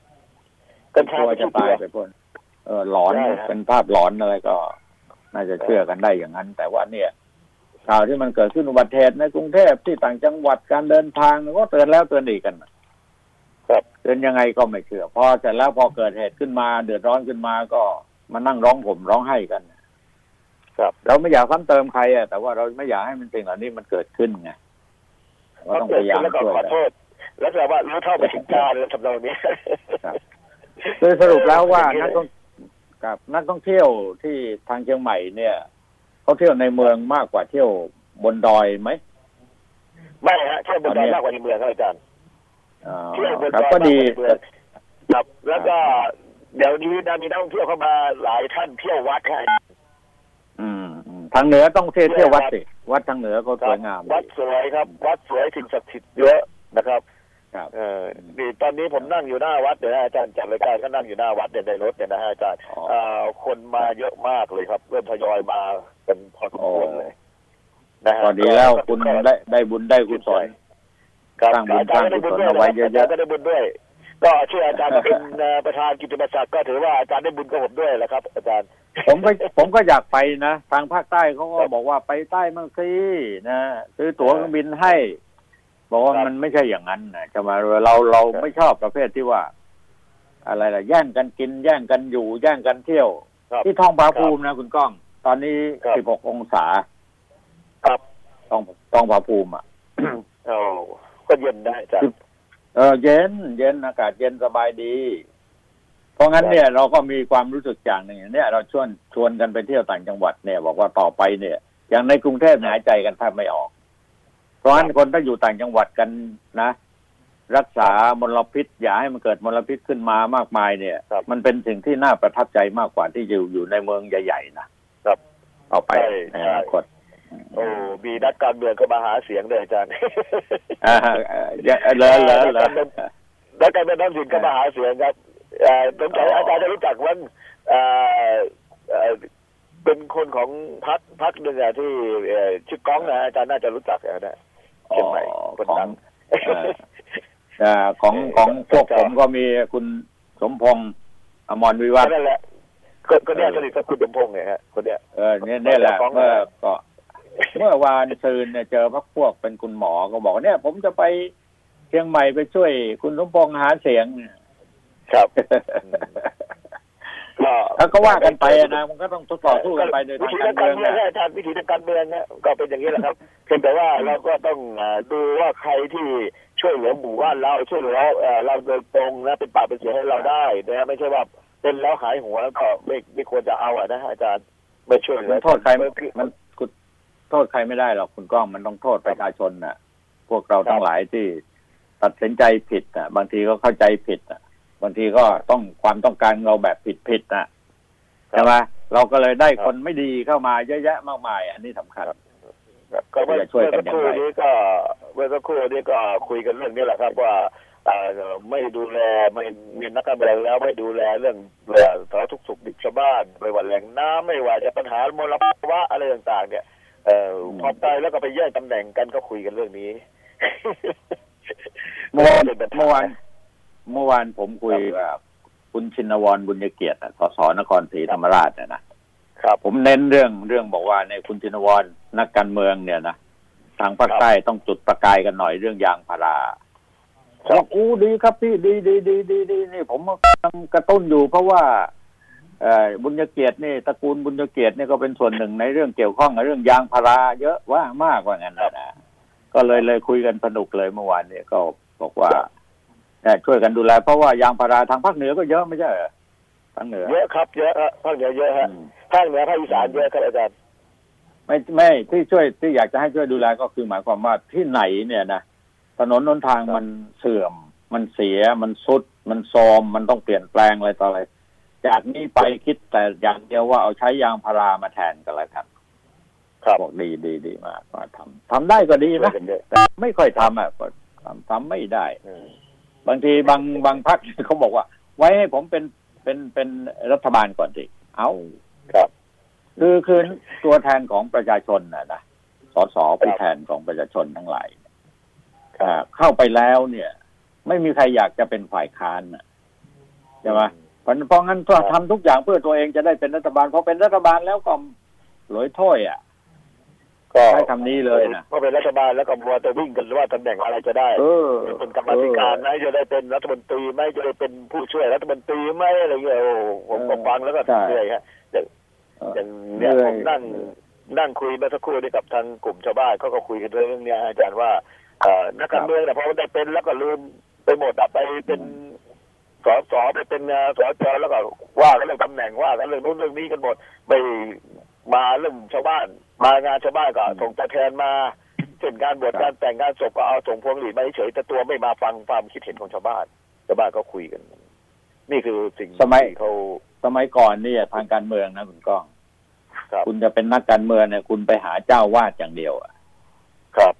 [0.95, 2.09] กัญชากลัวไม่จะที่กลัตายวไปพ้น
[2.65, 4.55] เออหลอนใช่ครับเป็นภาพหลอนอะไรก็
[5.33, 7.09] น่าจะเชื่อกันได้อย่างนั้น แต่ว่าเนี่ย
[7.89, 12.71] ข่าวที่มันเกิดขึ้นอุบัติเหตุในกรุงเทพที่ต่างจังหวัดการเดินทางก็เตือนแล้วเตือนอีกกันนะ
[13.69, 17.81] ครับเตือนยังไงก็ไม่เชื่อพอเสร็จแล้วพอเกิดเหตุขึ้นมาเดือดร้อนขึ้นมาก็
[18.33, 19.61] มานั่งร้องผมร้องไห้กัน
[20.77, 24.51] ครับ เราไม่อยากซ้ำเติมใครอะแต่ว่าเราไม่อยากให้มันสิ่งเหล่านี้มันเกิดขึ้นไง
[25.67, 26.89] ก็ต้องพยายามแล้วก็ช่วยขอกันโทษ
[27.39, 29.35] แล้วแต่ว่ารู้เท่าไม่ถึงการเลยทำนองนี้
[30.05, 30.15] ครับ
[30.99, 32.27] โดยสรุปแล้วว่านักท่อง
[33.03, 33.87] กับนักท่องเที่ยว
[34.23, 34.35] ที่
[34.67, 35.55] ทางเชียงใหม่เนี่ย
[36.27, 37.69] เขาเที่ยวในเมืองมากกว่าเที่ยว
[38.23, 38.89] บนดอยไหม
[40.23, 41.99] ไม่ฮะเที่ยวบนดอยตอนนี้มากกว่าในเมืองครับอาจารย์
[42.87, 44.37] อ่าเที่ยวบนครับดอยก็ดีมากกว่าในเมือง
[45.11, 45.77] ครับแล้วก็
[46.57, 49.39] เดี๋ยวนี้นะมีนักท่องเที่ยวเข้ามาหลายท่านเที่ยววัดค่ะ
[50.61, 52.59] อืมอืมทางเหนือต้องเที่ยวเที่ยววัดสิ
[52.91, 56.39] วัดทางเหนือก็สวยงาม วัดสวยครับ วัดสวยสิ่งศักดิ์สิทธิ์เยอะ
[56.77, 57.01] นะครับ
[57.57, 58.01] ครับเออ
[58.37, 65.59] นี่ตอนนี้ผมนั่งอยู่หน้าวัดเดี๋ยวนะอาจารย์จัดรายการก็นั่งอยู่หน้าวัดเนี่ยในรถเนี่ยนะฮะอาจารย์อ๋อเอ่อคนมาเยอะมากเลยครับเริ่มทยอยมา
[66.05, 67.11] เป็นพอสมควรเลย
[68.05, 70.45] นะฮะก็ดีแล้วคุณได้ได้บุญได้กุศล
[71.41, 73.63] ครับสร้างบุญอาจารย์ก็ได้บุญด้วยสร้างกุศลเอาไว้เยอะๆอาจารย์ก็ได้บุญด้วย
[74.23, 78.67] ก็ชื่ออาจารย์เป็นเอ่อประธานกิตติมศักดิ์ก็ถือว่าอาจารย์ได้บุญกับผมด้วยแหละครับ อาจารย์
[79.07, 82.89] ผมก็ผมก็อยากไปนะ ทางภาคใต้เขาก็ครับบอกว่าไปใต้มั่งสิ
[83.49, 83.59] นะ
[83.97, 84.93] ซื้อตั๋วเครื่องบินให้
[85.91, 89.41] บอกว่าครับมันไม่ใช่อย่างนั้นนะจะมาเราเราครับไม่ชอบประเภทที่ว่า
[90.47, 93.09] อะไรล่ะแย่งกันกิน แย่งกันอยู่ แย่งกันเที่ยว
[93.51, 94.91] ครับที่ท้องผาภูมินะคุณก้อง
[95.25, 96.65] ตอนนี้ครับสิบหกองศา
[97.85, 97.99] ครับ
[98.49, 98.61] ท้อง
[98.93, 99.63] ท้องผาภูมิอะ
[100.45, 100.57] โอ้
[101.27, 102.15] ก็เย็นได้อาจารย์
[102.75, 104.95] เออเย็น เย็นอากาศเย็นสบายดี
[106.15, 111.57] เพราะงั้นครับเนี่ยเราก็มีความรู้สึกอย่างหนึ่งเนี่ย เราชวนชวนกันไปเที่ยวต่างจังหวัดเนี่ย บอกว่าต่อไปเนี่ย
[111.89, 113.69] อย่างในกรุงเทพเนี่ยหายใจกันแทบไม่ออก
[114.59, 116.09] เพราะฉะนั้นคนถ้าอยู่ต่างจังหวัดกัน
[116.61, 116.69] นะ
[117.57, 117.89] รักษา
[118.21, 124.67] มลพิษ อย่าให้มันเกิดมลพิษขึ้นมามากมายเนี่ยครับมันเป็นสิ่งที่น่าประทับใจมากกว่าที่อยู่อยู่ในเมืองใหญ่ๆนะ
[125.05, 125.17] ครับ
[125.71, 126.83] ต่อไปใช่ในอนาคต
[127.53, 127.63] โอ้
[128.05, 129.91] มีนักการเมืองก็มาหาเสียงเลยอาจารย์
[130.85, 130.95] อ่า
[131.29, 132.69] เอ่อเยอะเลยเลยเลย
[133.61, 135.13] นักการเมืองท้องถิ่นก็มาหาเสียงครับ
[135.61, 137.17] เอ่อสงสัยอาจารย์จะรู้จักวัน
[137.69, 138.05] เอ่อ
[138.89, 139.11] เอ่อ
[139.83, 140.49] เป็นคนของ
[140.85, 141.91] พักพักหนึ่งอะที่
[142.29, 145.23] เอ่อชื่อก้องนะอาจารย์น่าจะรู้จักนะเชียงใหม่
[145.57, 145.89] คนของดัง
[146.47, 146.65] เอ่อ
[147.59, 149.85] เอ่อของของพวกผมก็มีคุณ
[150.41, 150.89] สมพงษ์
[151.49, 152.39] อมรวิวัฒน์นั่นแหละ
[153.09, 156.31] คนคนเนี้ยสนิทกับคุณสมพงษ์เนี่ยฮะคนเนี้ยเออเนี่ยเนี่ยแหละของเมื่อ
[156.63, 156.73] ก็
[157.57, 161.03] เมื่อวานซืนเนี่ยเจอพักพวกเป็นคุณหมอก็บอกว่าเนี่ย ผมจะไป
[161.89, 162.71] เชียงใหม่ไปช่วย
[163.01, 164.33] คุณสมพงษ์หาเสียงเนี่ย
[165.13, 165.27] ครับ
[167.77, 173.15] แล้วก็ว่ากันไปอะนะมันก็ต้องทดต่อสู้กันไปโดยวิทางธีกาทารงการเมืองเมืองนะนะอาจารย์วิธีทางการเมืองนะก็เป็นอย่างนี้แหละครับ
[173.45, 176.07] เพียงแต่ว่าเราก็ต้องอ่าดูว่าใครที่
[176.61, 181.23] ช่วยเหลือหมู่บ้านเราช่วยเหลือเอ่อเราโดยตรงนะเป็นปากเป็นเสียงให้เราได้นะไม่ใช่ว่า
[181.61, 184.45] เป็นแล้วหายหัวแล้วก็ไม่ไม่ควรจะเอาอะนะอาจารย์
[184.87, 186.27] ไม่ช่วยเหลืมัอนโทษใครมันคือมัน
[186.57, 186.69] คุณ
[187.31, 189.75] โทษใครไม่ได้หรอกคุณก้องมันต้องโทษประชาชนน่ะ
[190.29, 191.25] พวกเราทั้งหลายที่
[192.03, 194.41] ตัดสินใจผิดอะ บางทีก็เข้าใจผิดอะ
[194.81, 197.45] บางทีก็ต้องความต้องการเราแบบผิดผิดๆน่ะ
[198.31, 198.53] ใช่ไหม
[198.93, 202.05] เราก็เลยได้คนไม่ดีเข้ามาเยอะแยะมากมาย อันนี้สำคัญ
[203.13, 204.49] ก็เมื่อจะช่วยกันเมื่อสักครู่อย่างไรนี้ก็
[205.13, 205.97] เมื่อสักครู่นี้ก็
[206.29, 207.33] คุยกันเรื่องนี้แหละครับว่า
[207.87, 208.07] อ่า
[208.49, 208.99] ไม่ดูแล
[209.35, 209.45] ไม่
[209.79, 211.37] มีนักการเมืองแล้วไม่ดูแลเรื่อง
[211.69, 216.65] เรื่องสารทุกข์สุขดิบชาวบ้านไม่ว่าแหล่งน้ำไม่ว่าจะปัญหามลภาวะอะไรต่าง ๆ เนี่ย
[217.05, 219.89] เอ่อพอตายแล้วก็ไปแย่งตำแหน่งกันก็คุยกันเรื่องนี้
[222.11, 223.05] เมื่อวาน
[223.87, 225.17] เป็นปัญหเมื่อวานเมื่อวานผมคุยกับ
[225.71, 228.81] คุณชินวรบุญเกียรติอะสสนครศรีธรรมราชเนี่ยนะ
[229.41, 231.83] ครับผมเน้นเรื่องเรื่องบอกว่าในยคุณชินวร
[232.19, 233.15] นักการเมืองเนี่ยนะ
[233.79, 236.35] ทางภาคใต้ต้องจุดประกายกันหน่อยเรื่องยางพารา
[237.49, 241.63] บอกอู้ดีครับพี่ดีดีดีดีดีนี่ ผมกำลังกระตุ้นอยู่ เพราะว่า
[242.61, 248.89] เอ่อบุญเกียรตินี่ตระกูลบุญเกียรตินี่ก็เป็นส่วนหนึ่งในเรื่องเกี่ยวข้องกับเรื่องยางพารา เยอะว่ามากกว่างั้นนะนะ
[249.53, 251.59] ก็เลยเลยคุยกันสนุกเลยเมื่อวานเนี่ยก็
[252.01, 252.45] บอกว่าเอ่อ
[253.45, 256.11] ช่วยกันดูแล เพราะว่ายางพาราทางภาคเหนือก็เยอะไม่ใช่เหรอ
[256.75, 260.55] ทางเหนือ เยอะครับเยอะฮะภาคเหนือเยอะฮะอืมภาคเหนือภาคอีสานเยอะครับอาจารย์
[261.47, 265.41] ไม่ไม่ที่ช่วยที่อยากจะให้ช่วยดูแลก็คือหมายความว่าที่ไหนเนี่ยนะ
[265.99, 266.85] ถนนหนทางมัน
[267.19, 267.53] เสื่อม
[267.93, 271.19] มันเสียมันสุด มันซอมมันต้องเปลี่ยนแปลงอะไรต่ออะไร
[271.87, 275.65] จากนี้ไปคิดแต่อย่างเดียวว่าเอาใช้ยางพารามาแทนกันแล้วกัน
[276.63, 280.85] ครับบอกดีดีดีมากก็ทำทำได้ก็ดีช่วยนะกันเยอะแต่ไม่ค่อยทำอะก็
[281.23, 282.47] ทำทำไม่ได้อืม
[283.07, 284.85] บางทีบางบางพักเขาบอกว่า
[285.17, 285.83] ไว้ให้ผมเป็น
[286.23, 286.69] เป็นเป็น
[287.13, 287.85] รัฐบาลก่อนสิ
[288.17, 288.29] เอา
[288.93, 289.09] ครับ
[289.79, 290.19] คือคือ
[290.63, 292.21] ตัวแทนของประชาชนนะนะ
[292.73, 294.67] สสผู้แทนของประชาชนทั้งหลาย
[295.81, 297.09] อ่าเข้าไปแล้วเนี่ย
[297.67, 299.45] ไม่มีใครอยากจะเป็นฝ่ายค้านน่ะ
[300.41, 300.61] ใช่ไหม
[301.01, 304.73] เพราะเพราะงั้นก็ทำทุกอย่างเพื่อตัวเองจะได้เป็นรัฐบาลพอเป็นรัฐบาลแล้วก็
[305.51, 306.19] หลอยถ้วยอะ
[307.37, 316.53] ก็ใช้คำนี้เลยนะก็เป็นรัฐบาลแล้วก็มัวแต่วิ่งกันว่าตำแหน่งอะไรจะได้เออเป็นกรรมาธิการไหมจะได้เป็นรัฐมนตรีไหมจะได้เป็นผู้ช่วยรัฐมนตรีไหมอะไรเงี้ยโอ้
[316.89, 318.21] ผมก็ฟังแล้วก็ใช่เหนื่อยฮะ
[318.51, 318.65] อย่าง
[319.19, 319.47] เอออย่าง
[319.79, 320.41] เนี่ยเหนื่ผอยมนั่ง
[321.19, 324.71] นั่งคุยเมื่อสักครู่นี้กับทางกลุ่มชาวบ้านเขาก็คุยกันเรื่องเนี้ยอาจารย์ว่า
[325.21, 327.19] เอ่อนักการเมืองเนี่ยพอได้เป็นแล้วก็ลืม
[327.65, 328.17] ไปหมดอะไป
[328.47, 328.61] เป็น
[329.65, 331.37] สสไปเป็นเอ่อสจแล้วก็
[331.81, 333.75] ว่ากันเรื่องตำแหน่งว่ากันเรื่องนู้นเรื่องนี้กันหมด
[334.07, 334.13] ไป
[335.13, 336.07] มาเรื่องชาวบ้าน
[336.43, 338.11] มางานชาวบ้านก็ส่งตัวแทนมา
[338.79, 343.25] เช่นการบวชการแต่งงานศพก็เอาส่งพวงหลีดมาเฉยๆแต่ตัวไม่มาฟังความคิดเห็นของชาวบ้าน
[343.67, 344.41] ชาวบ้านก็คุยกัน
[345.31, 346.51] นี่คือสิ่งสมัยที่เขา
[347.05, 349.03] สมัยก่อนเนี่ยทางการเมืองนะคุณก้อง
[349.91, 352.91] ครับคุณจะเป็นนักการเมืองเนี่ยคุณไปหาเจ้าวาดอย่างเดียวอะ
[353.77, 353.93] ครับ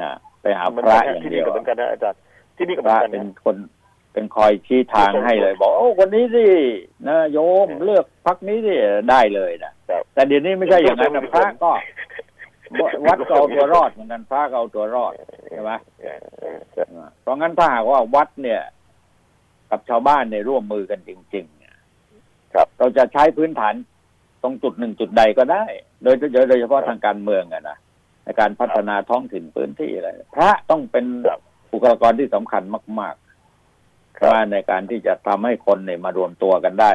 [0.00, 0.10] นะ
[0.42, 2.18] ไปหามันพระก็อย่างที่เดีนี่ยวก็เหมือนกันนะอาจารย์
[2.56, 3.56] ที่นี่ก็เหพมือระนกันเป็นนะคน
[4.12, 6.44] เป็นคอยชี้ทางให้เลย บอกโอ้คนนี้สิ
[7.08, 8.74] นะโยมเลือกพักนี้สิ
[9.10, 11.72] ได้เลยนะครับแต่เดี๋ยวนี้ไม่ใช่อย่างนั้นนะพระก็
[13.06, 15.12] วัดก็เอาตัวรอดเหมือนกันพระก็เอาตัวรอด
[15.50, 15.72] ใช่ไหม
[17.22, 18.60] เพราะงั้นถ้าหากว่าวัดเนี่ย
[19.70, 21.74] กับชาวบ้านเนี่ยร่วมมือกันจริงๆเนี่ย
[22.54, 23.74] ครับ เราจะใช้พื้นฐาน
[24.42, 25.64] ตรงจุดหนึ่งจุดใดก็ได้
[26.02, 26.14] โดย
[26.48, 27.76] โดยเฉพาะทางการเมืองอะนะ
[28.24, 31.40] ในการพัฒนาท้องถิ่นพื้นที่อะไรพระต้องเป็นครับ
[31.72, 32.62] บุคลากรที่สำคัญ
[33.00, 33.31] มาก ๆ
[34.30, 36.92] ว่าในการที่จะทำให้คนเนี่ยมารวมตัวกันได้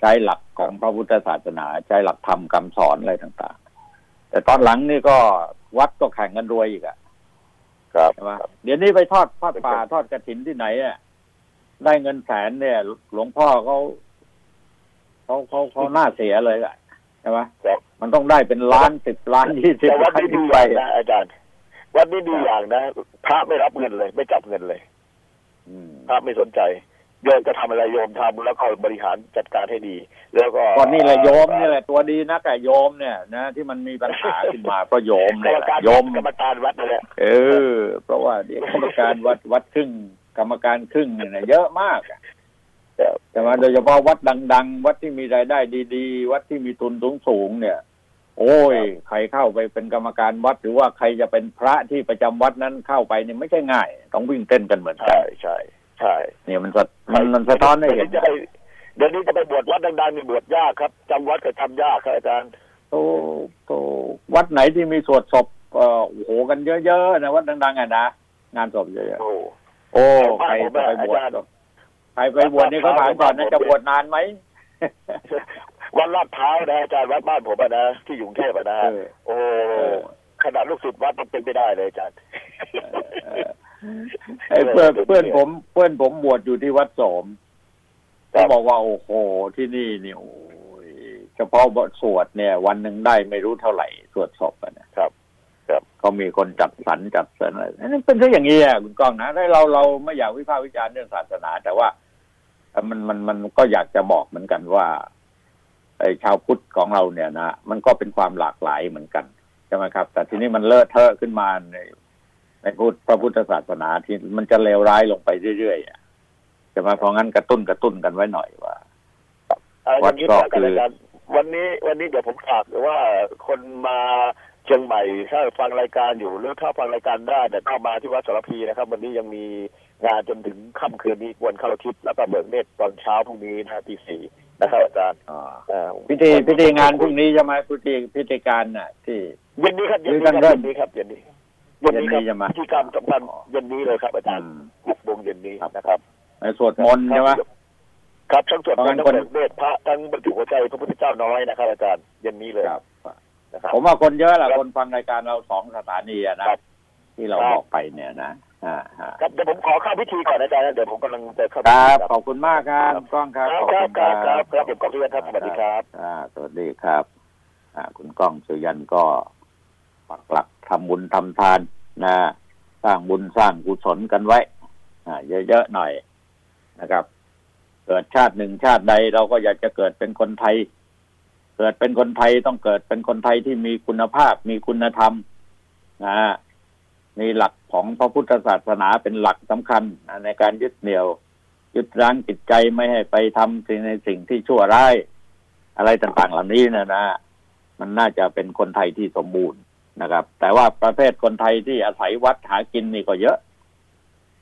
[0.00, 3.56] ใช้หลักของพระพุทธศาสนา ใช้หลักธรรมคำสอนอะไรต่าง
[3.94, 5.16] ๆ แต่ตอนหลังนี่ก็
[5.78, 6.96] วัดก็แข่งกันรวยอีกอะ
[7.94, 8.32] ครับใช่ไหม
[8.64, 10.96] เดี๋ยวนี้ไปทอดทอดป่าทอดกระถินที่ไหนอะ
[11.84, 12.78] ได้เงินแสนเนี่ย
[13.12, 13.78] หลวงพ่อเขา
[15.24, 16.74] เขาเขาเขาหน้าเสียเลยอะ
[17.20, 21.30] ใช่ไหมครับมันต้องได้เป็นล้านสิบล้านยี่สิบแต่วัล้าดนนี้ดีขึ้นอไปย่างนะอาจารย์
[21.96, 22.82] วัดนี้ดีอย่างนะ
[23.26, 24.91] พระไม่รับเงินเลย ไม่จับเงินเลยอืม
[26.08, 26.60] พระไม่สนใจ
[27.24, 29.96] โยมจะทำอะไรโยมทำแล้วก็บริหารจัดการให้ดี
[30.34, 37.26] แล้วก็ก่อนนี่แหละโยมนี่แหละตัวดีนะแต่โยมเนี่ยนะที่มันมีปัญหาขึ้นมาเพราะโยมกรเนี่ยรมแหละการโยมกรรมการวัดนั่นแหละเอ
[37.74, 39.90] อ เพราะว่าเดี๋ยวกรรมการวัดวัดครึ่ง
[40.38, 42.20] กรรมการครึ่งเนี่ยเยอะมากอะ
[43.30, 44.18] ใช่ไหมโดยเฉพาะวัด
[44.52, 45.58] ดัง ๆ วัดที่มีรายได้
[45.94, 46.92] ดี ๆ วัดที่มีทุน
[47.28, 47.78] สูงๆเนี่ย
[48.38, 48.76] โอ้ย
[49.08, 55.56] ใครเข้าไปเป็นกรรมการวัด หรือว่าใครจะเป็นพระที่ประจำวัดนั้นเข้าไปเนี่ยไม่ใช่ง่าย ต้องวิ่งเต้นกันเหมือนกัใช่นใช่
[56.00, 56.14] ใช่
[56.44, 56.82] เนี่ยมันสะ
[57.14, 58.28] มันมันสะท้อนให้เห็นดี๋ยวจะไป
[58.96, 62.50] เดี๋ยวนี้จะไปบวชวัดดังๆนี่บวชยากครับจำวัดก็ทำยากครับอาจารย์
[62.90, 62.96] โต
[63.66, 63.72] โต
[64.34, 68.06] วัดไหนที่มีสวดศพเอ่อโอ้โหกันเยอะๆนะวัดดังๆอะนะ
[68.56, 70.04] งานศพเยอะโอ้ๆโอ้
[70.40, 71.48] บ้าใครนผมจะอะไปบวชอาจารย์
[72.14, 74.16] ใครไปบวชนี่เขาถามก่อนนะจะบวชนานไหม
[75.98, 79.34] วัดลาดพร้าวนะอาจารย์วัดบ้านผมอะนะที่อยู่กรุงเทพอะนะเอฮะอโอ้
[79.68, 79.94] เออ
[80.42, 82.16] ขนาดลูกศิษย์วัดมันเป็นไม่ได้เลยอาจารย์
[84.50, 87.24] ไอ้เพื่อนเพื่อนผมเพื่อนผมบวชอยู่ที่วัดโสม
[88.34, 89.10] ครัก็บบอกว่าโอ้โห
[89.56, 90.30] ที่นี่นี่โอ้
[90.86, 90.88] ย
[91.36, 95.10] เฉพาะบทสวดเนี่ย วันหนึ่งได้ไม่รู้เท่าไหร่สวดศพอะนะครับ
[95.68, 101.88] ครับเขามีคนจัดสรรจัดสรรอะไรนั่นเป็นซะอย่างนี้อะคุณก้องนะได้เราเราไม่อยากวิพากษ์วิจารณ์เรื่องศาสนา แต่ว่า
[102.72, 105.21] เอ่อมันมันมันก็อยากจะบอกเหมือนกันว่าไอ้
[106.22, 109.24] ชาวพุทธของเราเนี่ยนะมันก็เป็นความหลากหลายเหมือนกัน
[109.66, 111.78] ใช่ไหมครับ แต่ทีนี้มันเลอะเทอะขึ้นมาใน
[112.62, 115.98] ในพุทธพระพุทธศาสนาที่มันจะเลวร้ายลงไปเรื่อยๆอะ
[116.72, 118.74] ใช่ไหมเพราะงั้นกระตุ้นกระตุ้นกันไว้หน่อยว่า
[119.84, 120.98] เอาอย่างนี้วัดก็แล้วกันคืออาจารย์
[121.36, 122.96] วันนี้วันนี้เดี๋ยวผมฝากหรือว่า
[123.46, 123.98] คนมา
[124.64, 129.44] เชียงใหม่ถ้าฟังรายการอยู่หรือถ้าฟังรายการได้แต่เข้ามาที่วัดสารพีนะครับ วันนี้ยังมี
[130.06, 134.22] งานจนถึงค่ำคืนนี้วันเข้าทิพย์แล้วก็เบิกเนตรตอนเช้าพรุ่งนี้นะฮะตีสี่
[134.60, 139.18] นะครับอาจารย์อ่าเอ่อพิธีพิธีงานพรุ่งนี้ใช่ไหมพิธีพิธีการน่ะ ที่
[139.60, 141.20] เย็นนี้ครับเย็นนี้ครับหรือกันเริ่เย็มนนี้ครับเย็นนี้
[141.80, 143.20] เย็นนี้คเย็นนี้จะมารับพิธีกรรมสำคัญ
[143.52, 145.98] เย็นนี้เลยครับ อาจารย์อืมหกโมงเย็นนี้ครับนะครับ
[146.40, 147.30] ในสวดมนต์ใช่ไหม
[148.32, 152.82] ครับทั้งสวดมนต์ทั้งเพราะงั้นคนเบิกเนตรพระทั้งบรรจุหัวใจพระพุทธเจ้าน้อยนะครับ อาจารย์เย็นนี้เลยครับ
[153.52, 156.60] นะครับผมว่าคนเยอะแหละครับคนฟังรายการเราสองสถานีอะนะครับ
[157.16, 158.51] ที่เราครับบอกไปเนี่ยนะอ่าฮะ
[159.20, 167.04] ครับเดี๋ยวผมขอเข้าพิธีก่อนอาจารย์นะเดี๋ยวผมกำลังจะเข้าคพิรัธีบขอบคุณมากครับครับกล้องครับครับขอบครัคุบณคครัรับบครับครับผมขอบคุณครับสวัสดีครับอ่าสวัสดีครับ
[167.76, 169.04] อ่าคุณก้องสุยันก็
[170.08, 171.60] ปักหลักทำบุญทำทาน
[172.04, 172.16] นะ
[172.84, 174.38] สร้างบุญสร้างกุศลกันไว้
[175.06, 175.14] อ่า
[175.48, 175.92] เยอะๆหน่อย
[176.80, 177.04] นะครับ
[177.86, 180.56] เกิดชาติหนึ่งชาติใดเราก็อยากจะเกิดเป็นคนไทย
[181.58, 185.12] เกิดเป็นคนไทยต้องเกิดเป็นคนไทยที่มีคุณภาพมีคุณธรรม
[186.06, 186.16] นะ
[187.20, 189.82] มีหลักของพระพุทธศาสนาเป็นหลักสำคัญ
[190.24, 191.06] ในการยึดเหนี่ยว
[191.76, 194.94] ยึดรั้งจิตใจไม่ให้ไปทำสิ่งในสิ่งที่ชั่วร้าย
[195.76, 197.04] อะไรต่างๆเหล่านี้นะนะ
[197.80, 199.60] มันน่าจะเป็นคนไทยที่สมบูรณ์
[200.02, 203.36] นะครับ แต่ว่าประเภทคนไทยที่อาศัยวัดหากินนี่ก็เยอะ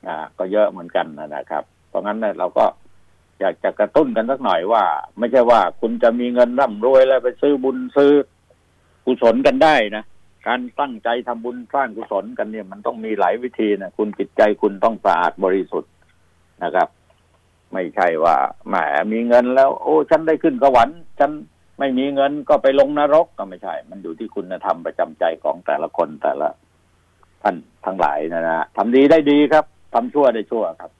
[0.07, 2.65] อ่า ก็เยอะเหมือนกันนะครับ เพราะงั้นนี่เราก็
[3.39, 4.83] อยากจะกระตุ้นกันสักหน่อยว่า
[5.17, 8.11] ไม่ใช่ว่าคุณจะมีเงินร่ำรวยแล้วไปซื้อบุญซื้อ
[9.05, 10.03] กุศลกันได้นะ
[10.47, 15.91] การตั้งใจทำบุญสร้างกุศลกันเนี่ยมันต้องมีหลายวิธีนะคุณจิตใจคุณต้องสะอาดบริสุทธิ์
[16.63, 16.87] นะครับ
[17.73, 18.35] ไม่ใช่ว่า
[18.67, 18.75] แหม
[19.11, 21.31] มีเงินแล้ว โอ้ ฉันได้ขึ้นสวรรค์ฉัน
[21.79, 26.47] ไม่มีเงินก็ไปลงนรกก็ไม่ใช่ มันอยู่ที่คุณธรรมประจำใจของแต่ละคนแต่ละ
[27.43, 30.91] ท่านทั้งหลายนะนะทำดีได้ดีครับทำชั่วได้ชั่วครับ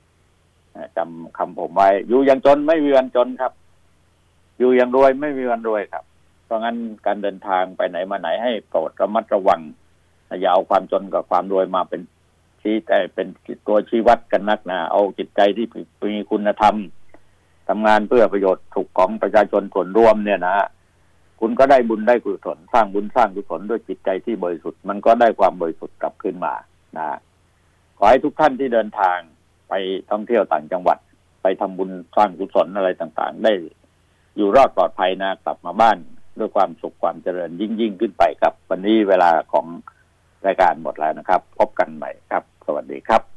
[0.75, 3.53] นะจำคำผมไว้ อยู่อย่างจนไม่มีวันจนครับ
[4.59, 6.03] อยู่อย่างรวยไม่มีวันรวยครับ
[6.51, 9.61] ราะงั้นการเดินทางไปไหนมาไหนให้โปรดระมัดระวัง
[10.39, 12.01] อย่าเอาความจนกับความรวยมาเป็น
[12.61, 13.27] ชี้แต่เป็น
[13.67, 15.65] ตัวชี้วัดกันนักนะเอาจิตใจที่
[16.03, 16.75] มีคุณธรรม
[17.69, 20.55] ทำงานเพื่อประโยชน์ถูกของประชาชนส่วนรวมเนี่ยนะ
[21.39, 26.53] คุณก็ได้บุญได้กุศลสร้างบุญสร้างกุศลด้วยจิตใจที่บริสุทธิ์มันก็ได้ความบริสุทธิ์กลับขึ้นมา
[26.97, 27.17] นะ
[27.97, 29.17] ขอให้ทุกท่านที่เดินทาง
[29.69, 29.73] ไป
[30.11, 30.97] ท่องเที่ยวต่างจังหวัด
[31.41, 33.53] ไปทำบุญสร้างกุศลอะไรต่างๆ ได้
[34.37, 35.97] อยู่รอดปลอดภัยนะกลับมาบ้าน
[36.39, 39.65] ด้วยความสุขความเจริญยิ่งยิ่งขึ้นไปครับ วันนี้เวลาของ
[40.45, 43.30] รายการหมดแล้วนะครับ พบกันใหม่ครับ สวัสดีครับ